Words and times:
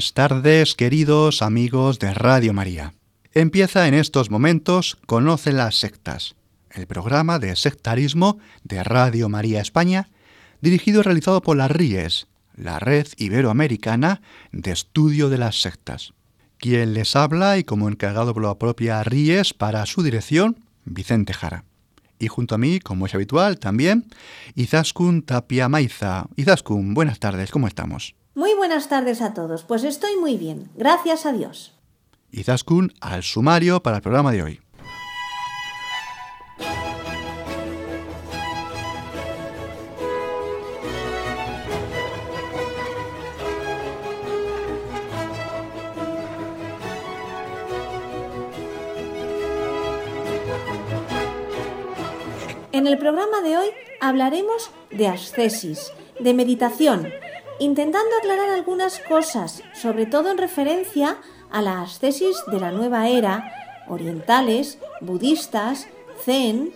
Buenas 0.00 0.14
tardes, 0.14 0.74
queridos 0.76 1.42
amigos 1.42 1.98
de 1.98 2.14
Radio 2.14 2.54
María. 2.54 2.94
Empieza 3.34 3.86
en 3.86 3.92
estos 3.92 4.30
momentos 4.30 4.96
Conoce 5.04 5.52
las 5.52 5.78
sectas, 5.78 6.36
el 6.70 6.86
programa 6.86 7.38
de 7.38 7.54
sectarismo 7.54 8.38
de 8.64 8.82
Radio 8.82 9.28
María 9.28 9.60
España, 9.60 10.08
dirigido 10.62 11.00
y 11.00 11.02
realizado 11.02 11.42
por 11.42 11.58
la 11.58 11.68
RIES, 11.68 12.28
la 12.56 12.78
Red 12.78 13.08
Iberoamericana 13.18 14.22
de 14.52 14.70
Estudio 14.70 15.28
de 15.28 15.36
las 15.36 15.60
Sectas. 15.60 16.14
Quien 16.56 16.94
les 16.94 17.14
habla 17.14 17.58
y 17.58 17.64
como 17.64 17.86
encargado 17.86 18.32
por 18.32 18.42
la 18.42 18.54
propia 18.54 19.04
RIES 19.04 19.52
para 19.52 19.84
su 19.84 20.02
dirección, 20.02 20.64
Vicente 20.86 21.34
Jara. 21.34 21.64
Y 22.18 22.28
junto 22.28 22.54
a 22.54 22.58
mí, 22.58 22.80
como 22.80 23.04
es 23.04 23.14
habitual, 23.14 23.58
también 23.58 24.06
Izaskun 24.54 25.20
Tapia 25.20 25.68
Maiza. 25.68 26.24
Izaskun, 26.36 26.94
buenas 26.94 27.18
tardes, 27.18 27.50
¿cómo 27.50 27.68
estamos? 27.68 28.14
Muy 28.34 28.54
buenas 28.54 28.88
tardes 28.88 29.22
a 29.22 29.34
todos. 29.34 29.64
Pues 29.64 29.82
estoy 29.82 30.16
muy 30.16 30.36
bien, 30.36 30.70
gracias 30.76 31.26
a 31.26 31.32
Dios. 31.32 31.74
Izaskun 32.30 32.92
al 33.00 33.24
sumario 33.24 33.82
para 33.82 33.96
el 33.96 34.02
programa 34.02 34.30
de 34.30 34.42
hoy. 34.42 34.60
En 52.72 52.86
el 52.86 52.96
programa 52.96 53.42
de 53.42 53.58
hoy 53.58 53.66
hablaremos 54.00 54.70
de 54.90 55.08
ascesis, 55.08 55.92
de 56.20 56.32
meditación, 56.32 57.08
intentando 57.60 58.16
aclarar 58.18 58.48
algunas 58.48 58.98
cosas, 59.00 59.62
sobre 59.74 60.06
todo 60.06 60.30
en 60.30 60.38
referencia 60.38 61.18
a 61.50 61.62
la 61.62 61.82
ascesis 61.82 62.36
de 62.46 62.58
la 62.58 62.72
nueva 62.72 63.08
era, 63.08 63.52
orientales, 63.86 64.78
budistas, 65.00 65.86
zen, 66.24 66.72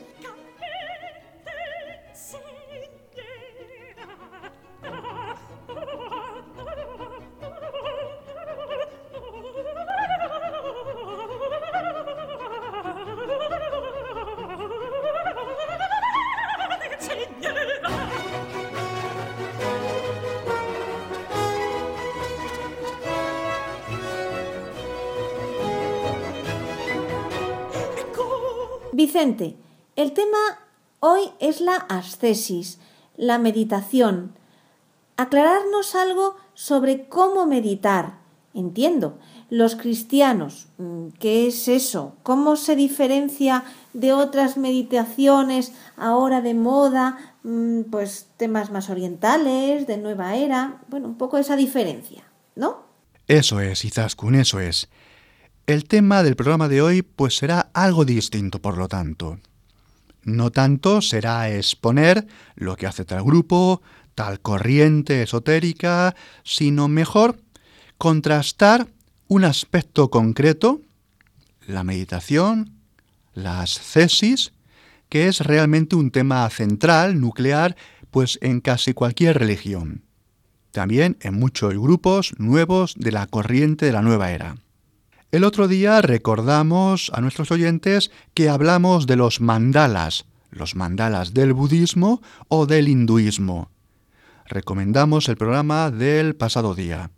El 29.97 30.13
tema 30.13 30.39
hoy 31.01 31.23
es 31.41 31.63
la 31.63 31.77
ascesis, 31.77 32.79
la 33.17 33.39
meditación. 33.39 34.35
Aclararnos 35.17 35.95
algo 35.95 36.37
sobre 36.53 37.09
cómo 37.09 37.47
meditar. 37.47 38.19
Entiendo, 38.53 39.19
los 39.49 39.77
cristianos, 39.77 40.67
mm, 40.77 41.09
¿qué 41.19 41.47
es 41.47 41.69
eso? 41.69 42.17
¿Cómo 42.23 42.57
se 42.57 42.77
diferencia 42.77 43.65
de 43.95 44.13
otras 44.13 44.59
meditaciones 44.59 45.73
ahora 45.97 46.43
de 46.43 46.53
moda? 46.53 47.17
Mm, 47.45 47.85
pues 47.85 48.29
temas 48.37 48.71
más 48.71 48.91
orientales, 48.91 49.87
de 49.87 49.97
nueva 49.97 50.37
era. 50.37 50.83
Bueno, 50.89 51.09
un 51.09 51.17
poco 51.17 51.39
esa 51.39 51.57
diferencia, 51.57 52.25
¿no? 52.57 52.83
Eso 53.27 53.59
es, 53.61 53.87
Izaskun, 53.87 54.35
eso 54.35 54.61
es. 54.61 54.91
El 55.67 55.87
tema 55.87 56.23
del 56.23 56.37
programa 56.37 56.69
de 56.69 56.83
hoy 56.83 57.01
pues 57.01 57.39
será 57.39 57.71
algo 57.73 58.05
distinto, 58.05 58.61
por 58.61 58.77
lo 58.77 58.87
tanto. 58.87 59.39
No 60.23 60.53
tanto 60.53 61.01
será 61.01 61.49
exponer 61.49 62.27
lo 62.55 62.77
que 62.77 62.87
hace 62.87 63.07
tal 63.07 63.25
grupo, 63.25 63.81
tal 64.15 64.41
corriente 64.41 65.23
esotérica, 65.23 66.15
sino 66.43 66.89
mejor 66.89 67.41
contrastar 67.97 68.89
un 69.27 69.45
aspecto 69.45 70.11
concreto, 70.11 70.83
la 71.67 71.83
meditación, 71.83 72.75
las 73.33 73.81
cesis, 73.81 74.53
que 75.09 75.29
es 75.29 75.41
realmente 75.41 75.97
un 75.97 76.11
tema 76.11 76.49
central, 76.51 77.19
nuclear, 77.19 77.75
pues 78.11 78.39
en 78.43 78.61
casi 78.61 78.93
cualquier 78.93 79.39
religión. 79.39 80.03
También 80.73 81.17
en 81.23 81.35
muchos 81.35 81.73
grupos 81.73 82.35
nuevos 82.37 82.95
de 82.99 83.13
la 83.13 83.27
corriente 83.27 83.87
de 83.87 83.93
la 83.93 84.03
nueva 84.03 84.31
era. 84.31 84.57
El 85.35 85.43
otro 85.43 85.67
día 85.67 86.01
recordamos 86.01 87.11
a 87.13 87.21
nuestros 87.21 87.51
oyentes 87.51 88.13
que 88.35 88.49
hablamos 88.49 89.09
de 89.09 89.17
los 89.17 89.41
mandalas, 89.41 90.27
los 90.53 90.77
mandalas 90.77 91.35
del 91.35 91.55
budismo 91.55 92.23
o 92.47 92.67
del 92.67 92.87
hinduismo. 92.87 93.69
Recomendamos 94.47 95.29
el 95.29 95.37
programa 95.37 95.91
del 95.91 96.37
pasado 96.37 96.77
día. 96.77 97.11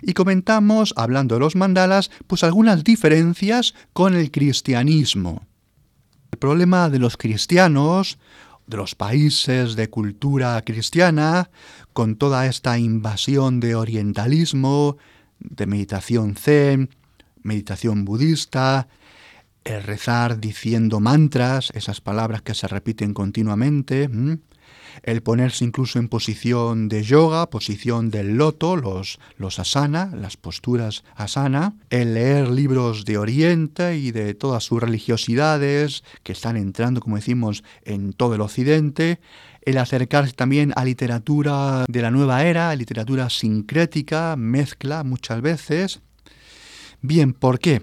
Y 0.00 0.14
comentamos, 0.14 0.94
hablando 0.96 1.34
de 1.34 1.40
los 1.40 1.54
mandalas, 1.54 2.10
pues 2.26 2.44
algunas 2.44 2.82
diferencias 2.82 3.74
con 3.92 4.14
el 4.14 4.30
cristianismo. 4.30 5.46
El 6.32 6.38
problema 6.38 6.88
de 6.88 6.98
los 6.98 7.18
cristianos, 7.18 8.18
de 8.68 8.78
los 8.78 8.94
países 8.94 9.76
de 9.76 9.90
cultura 9.90 10.62
cristiana, 10.64 11.50
con 11.92 12.16
toda 12.16 12.46
esta 12.46 12.78
invasión 12.78 13.60
de 13.60 13.74
orientalismo, 13.74 14.96
de 15.40 15.66
meditación 15.66 16.36
zen, 16.36 16.88
meditación 17.42 18.04
budista, 18.04 18.88
el 19.64 19.82
rezar 19.82 20.40
diciendo 20.40 21.00
mantras, 21.00 21.70
esas 21.74 22.00
palabras 22.00 22.42
que 22.42 22.54
se 22.54 22.66
repiten 22.66 23.12
continuamente, 23.14 24.08
el 25.02 25.22
ponerse 25.22 25.64
incluso 25.64 25.98
en 25.98 26.08
posición 26.08 26.88
de 26.88 27.02
yoga, 27.02 27.50
posición 27.50 28.10
del 28.10 28.36
loto, 28.36 28.76
los, 28.76 29.18
los 29.36 29.58
asana, 29.58 30.10
las 30.14 30.36
posturas 30.36 31.04
asana, 31.14 31.74
el 31.90 32.14
leer 32.14 32.48
libros 32.48 33.04
de 33.04 33.18
Oriente 33.18 33.96
y 33.96 34.10
de 34.10 34.34
todas 34.34 34.64
sus 34.64 34.80
religiosidades 34.80 36.04
que 36.22 36.32
están 36.32 36.56
entrando, 36.56 37.00
como 37.00 37.16
decimos, 37.16 37.64
en 37.84 38.12
todo 38.12 38.34
el 38.34 38.40
Occidente, 38.40 39.20
el 39.62 39.78
acercarse 39.78 40.32
también 40.32 40.72
a 40.76 40.84
literatura 40.84 41.84
de 41.86 42.02
la 42.02 42.10
nueva 42.10 42.44
era, 42.44 42.74
literatura 42.74 43.28
sincrética, 43.28 44.34
mezcla 44.36 45.04
muchas 45.04 45.42
veces, 45.42 46.00
Bien, 47.02 47.32
¿por 47.32 47.58
qué? 47.58 47.82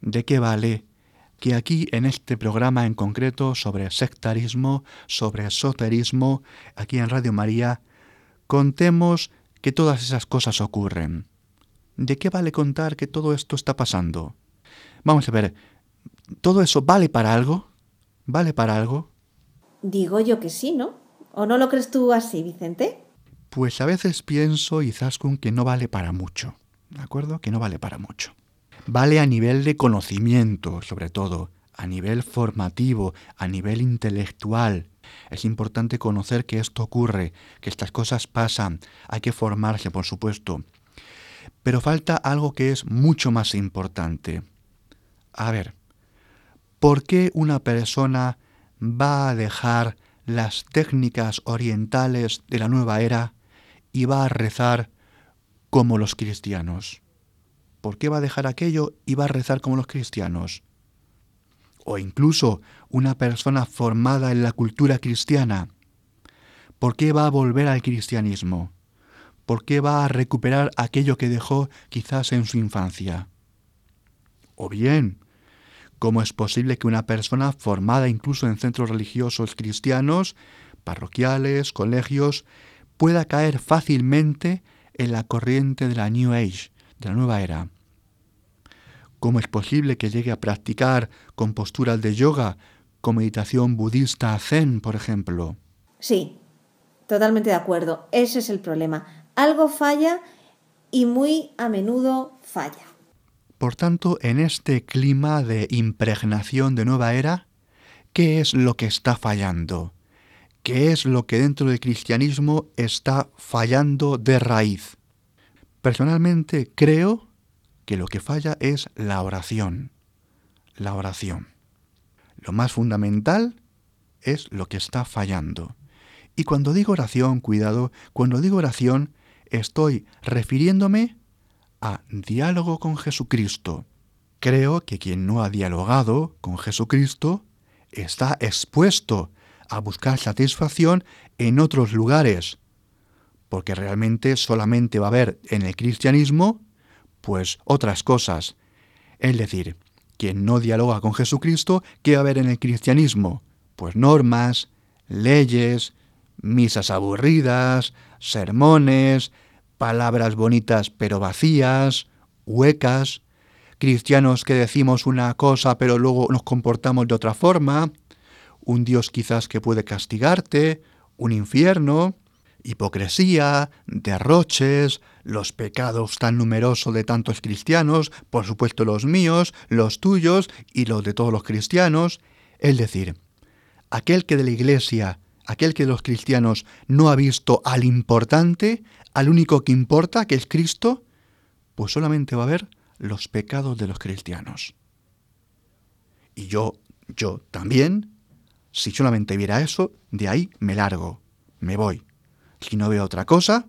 ¿De 0.00 0.24
qué 0.24 0.40
vale 0.40 0.84
que 1.38 1.54
aquí 1.54 1.86
en 1.92 2.06
este 2.06 2.36
programa 2.36 2.86
en 2.86 2.94
concreto 2.94 3.54
sobre 3.54 3.90
sectarismo, 3.92 4.82
sobre 5.06 5.46
esoterismo, 5.46 6.42
aquí 6.74 6.98
en 6.98 7.08
Radio 7.08 7.32
María, 7.32 7.80
contemos 8.48 9.30
que 9.60 9.70
todas 9.70 10.02
esas 10.02 10.26
cosas 10.26 10.60
ocurren? 10.60 11.26
¿De 11.96 12.16
qué 12.16 12.30
vale 12.30 12.50
contar 12.50 12.96
que 12.96 13.06
todo 13.06 13.32
esto 13.32 13.54
está 13.54 13.76
pasando? 13.76 14.34
Vamos 15.04 15.28
a 15.28 15.32
ver, 15.32 15.54
¿todo 16.40 16.62
eso 16.62 16.82
vale 16.82 17.08
para 17.08 17.32
algo? 17.32 17.68
¿Vale 18.26 18.52
para 18.54 18.76
algo? 18.76 19.10
Digo 19.82 20.18
yo 20.18 20.40
que 20.40 20.50
sí, 20.50 20.72
¿no? 20.72 20.94
¿O 21.32 21.46
no 21.46 21.58
lo 21.58 21.68
crees 21.68 21.92
tú 21.92 22.12
así, 22.12 22.42
Vicente? 22.42 23.04
Pues 23.50 23.80
a 23.80 23.86
veces 23.86 24.24
pienso, 24.24 24.82
Izaskun, 24.82 25.38
que 25.38 25.52
no 25.52 25.62
vale 25.62 25.86
para 25.86 26.10
mucho. 26.10 26.56
¿De 26.90 27.02
acuerdo? 27.02 27.40
Que 27.40 27.50
no 27.50 27.58
vale 27.58 27.78
para 27.78 27.98
mucho. 27.98 28.34
Vale 28.86 29.20
a 29.20 29.26
nivel 29.26 29.64
de 29.64 29.76
conocimiento, 29.76 30.80
sobre 30.82 31.10
todo, 31.10 31.50
a 31.74 31.86
nivel 31.86 32.22
formativo, 32.22 33.14
a 33.36 33.46
nivel 33.48 33.80
intelectual. 33.80 34.88
Es 35.30 35.44
importante 35.44 35.98
conocer 35.98 36.44
que 36.44 36.58
esto 36.58 36.82
ocurre, 36.82 37.32
que 37.60 37.70
estas 37.70 37.92
cosas 37.92 38.26
pasan, 38.26 38.80
hay 39.08 39.20
que 39.20 39.32
formarse, 39.32 39.90
por 39.90 40.04
supuesto. 40.04 40.64
Pero 41.62 41.80
falta 41.80 42.16
algo 42.16 42.52
que 42.52 42.72
es 42.72 42.84
mucho 42.84 43.30
más 43.30 43.54
importante. 43.54 44.42
A 45.32 45.50
ver, 45.50 45.74
¿por 46.78 47.04
qué 47.04 47.30
una 47.34 47.58
persona 47.60 48.38
va 48.82 49.28
a 49.28 49.34
dejar 49.34 49.96
las 50.26 50.64
técnicas 50.72 51.40
orientales 51.44 52.42
de 52.48 52.58
la 52.58 52.68
nueva 52.68 53.00
era 53.00 53.34
y 53.92 54.04
va 54.04 54.24
a 54.24 54.28
rezar 54.28 54.90
como 55.70 55.98
los 55.98 56.14
cristianos? 56.14 57.02
¿Por 57.80 57.98
qué 57.98 58.08
va 58.08 58.18
a 58.18 58.22
dejar 58.22 58.46
aquello 58.46 58.94
y 59.06 59.14
va 59.14 59.24
a 59.24 59.28
rezar 59.28 59.60
como 59.60 59.76
los 59.76 59.86
cristianos? 59.86 60.62
O 61.84 61.98
incluso 61.98 62.60
una 62.88 63.16
persona 63.16 63.66
formada 63.66 64.32
en 64.32 64.42
la 64.42 64.52
cultura 64.52 64.98
cristiana, 64.98 65.68
¿por 66.78 66.96
qué 66.96 67.12
va 67.12 67.26
a 67.26 67.30
volver 67.30 67.68
al 67.68 67.82
cristianismo? 67.82 68.72
¿Por 69.46 69.64
qué 69.64 69.80
va 69.80 70.04
a 70.04 70.08
recuperar 70.08 70.70
aquello 70.76 71.16
que 71.16 71.28
dejó 71.28 71.70
quizás 71.88 72.32
en 72.32 72.44
su 72.44 72.58
infancia? 72.58 73.28
O 74.56 74.68
bien, 74.68 75.18
¿cómo 75.98 76.20
es 76.20 76.32
posible 76.32 76.76
que 76.76 76.86
una 76.86 77.06
persona 77.06 77.52
formada 77.52 78.08
incluso 78.08 78.46
en 78.46 78.58
centros 78.58 78.90
religiosos 78.90 79.54
cristianos, 79.54 80.36
parroquiales, 80.84 81.72
colegios, 81.72 82.44
pueda 82.96 83.24
caer 83.24 83.58
fácilmente 83.58 84.62
en 84.98 85.12
la 85.12 85.24
corriente 85.24 85.88
de 85.88 85.94
la 85.94 86.10
New 86.10 86.32
Age, 86.32 86.70
de 86.98 87.08
la 87.08 87.14
nueva 87.14 87.40
era? 87.40 87.68
¿Cómo 89.18 89.40
es 89.40 89.48
posible 89.48 89.96
que 89.96 90.10
llegue 90.10 90.30
a 90.30 90.40
practicar 90.40 91.08
con 91.34 91.54
posturas 91.54 92.00
de 92.00 92.14
yoga, 92.14 92.56
con 93.00 93.16
meditación 93.16 93.76
budista 93.76 94.38
zen, 94.38 94.80
por 94.80 94.94
ejemplo? 94.94 95.56
Sí, 95.98 96.38
totalmente 97.06 97.50
de 97.50 97.56
acuerdo. 97.56 98.08
Ese 98.12 98.40
es 98.40 98.50
el 98.50 98.60
problema 98.60 99.18
algo 99.38 99.68
falla 99.68 100.20
y 100.90 101.06
muy 101.06 101.52
a 101.58 101.68
menudo 101.68 102.38
falla. 102.42 102.86
Por 103.56 103.76
tanto, 103.76 104.18
en 104.20 104.40
este 104.40 104.84
clima 104.84 105.44
de 105.44 105.68
impregnación 105.70 106.74
de 106.74 106.84
nueva 106.84 107.14
era, 107.14 107.46
¿qué 108.12 108.40
es 108.40 108.52
lo 108.52 108.74
que 108.74 108.86
está 108.86 109.16
fallando? 109.16 109.92
¿Qué 110.62 110.92
es 110.92 111.04
lo 111.04 111.26
que 111.26 111.38
dentro 111.38 111.68
del 111.68 111.80
cristianismo 111.80 112.66
está 112.76 113.28
fallando 113.36 114.18
de 114.18 114.38
raíz? 114.38 114.96
Personalmente 115.80 116.70
creo 116.74 117.28
que 117.84 117.96
lo 117.96 118.06
que 118.06 118.20
falla 118.20 118.56
es 118.60 118.90
la 118.94 119.22
oración. 119.22 119.90
La 120.76 120.94
oración. 120.94 121.48
Lo 122.36 122.52
más 122.52 122.72
fundamental 122.72 123.60
es 124.20 124.48
lo 124.50 124.66
que 124.66 124.76
está 124.76 125.04
fallando. 125.04 125.74
Y 126.36 126.44
cuando 126.44 126.72
digo 126.72 126.92
oración, 126.92 127.40
cuidado, 127.40 127.90
cuando 128.12 128.40
digo 128.40 128.58
oración, 128.58 129.14
estoy 129.46 130.06
refiriéndome 130.22 131.16
a 131.80 132.02
diálogo 132.10 132.78
con 132.78 132.96
Jesucristo. 132.96 133.86
Creo 134.40 134.82
que 134.82 134.98
quien 134.98 135.26
no 135.26 135.42
ha 135.42 135.50
dialogado 135.50 136.36
con 136.40 136.58
Jesucristo 136.58 137.44
está 137.90 138.36
expuesto 138.40 139.32
a 139.68 139.80
buscar 139.80 140.18
satisfacción 140.18 141.04
en 141.38 141.60
otros 141.60 141.92
lugares, 141.92 142.58
porque 143.48 143.74
realmente 143.74 144.36
solamente 144.36 144.98
va 144.98 145.06
a 145.06 145.08
haber 145.08 145.38
en 145.44 145.62
el 145.62 145.76
cristianismo 145.76 146.60
pues 147.20 147.58
otras 147.64 148.02
cosas. 148.02 148.56
Es 149.18 149.36
decir, 149.36 149.76
quien 150.16 150.44
no 150.44 150.60
dialoga 150.60 151.00
con 151.00 151.14
Jesucristo, 151.14 151.82
¿qué 152.02 152.12
va 152.12 152.18
a 152.18 152.20
haber 152.20 152.38
en 152.38 152.48
el 152.48 152.58
cristianismo? 152.58 153.42
Pues 153.76 153.96
normas, 153.96 154.68
leyes, 155.08 155.94
misas 156.40 156.90
aburridas, 156.90 157.94
sermones, 158.18 159.32
palabras 159.78 160.34
bonitas 160.34 160.90
pero 160.90 161.20
vacías, 161.20 162.08
huecas, 162.46 163.22
cristianos 163.78 164.44
que 164.44 164.54
decimos 164.54 165.06
una 165.06 165.32
cosa 165.34 165.78
pero 165.78 165.98
luego 165.98 166.26
nos 166.30 166.42
comportamos 166.42 167.06
de 167.06 167.14
otra 167.14 167.34
forma, 167.34 167.92
un 168.68 168.84
Dios 168.84 169.10
quizás 169.10 169.48
que 169.48 169.62
puede 169.62 169.82
castigarte, 169.82 170.82
un 171.16 171.32
infierno, 171.32 172.18
hipocresía, 172.62 173.70
derroches, 173.86 175.00
los 175.24 175.54
pecados 175.54 176.18
tan 176.18 176.36
numerosos 176.36 176.92
de 176.92 177.02
tantos 177.02 177.40
cristianos, 177.40 178.12
por 178.28 178.44
supuesto 178.44 178.84
los 178.84 179.06
míos, 179.06 179.54
los 179.68 180.00
tuyos 180.00 180.50
y 180.74 180.84
los 180.84 181.02
de 181.02 181.14
todos 181.14 181.32
los 181.32 181.44
cristianos, 181.44 182.20
es 182.58 182.76
decir, 182.76 183.16
aquel 183.88 184.26
que 184.26 184.36
de 184.36 184.44
la 184.44 184.50
Iglesia 184.50 185.18
aquel 185.46 185.72
que 185.72 185.86
los 185.86 186.02
cristianos 186.02 186.66
no 186.88 187.08
ha 187.08 187.16
visto 187.16 187.62
al 187.64 187.84
importante, 187.84 188.82
al 189.14 189.30
único 189.30 189.64
que 189.64 189.72
importa, 189.72 190.26
que 190.26 190.34
es 190.34 190.46
Cristo, 190.46 191.04
pues 191.74 191.92
solamente 191.92 192.36
va 192.36 192.42
a 192.42 192.52
ver 192.52 192.68
los 192.98 193.28
pecados 193.28 193.78
de 193.78 193.86
los 193.86 193.98
cristianos. 193.98 194.74
Y 196.34 196.48
yo, 196.48 196.74
yo 197.16 197.40
también, 197.50 198.17
si 198.72 198.90
solamente 198.90 199.36
viera 199.36 199.60
eso, 199.60 199.92
de 200.10 200.28
ahí 200.28 200.50
me 200.58 200.74
largo, 200.74 201.20
me 201.60 201.76
voy. 201.76 202.04
Si 202.60 202.76
no 202.76 202.88
veo 202.88 203.04
otra 203.04 203.24
cosa, 203.24 203.66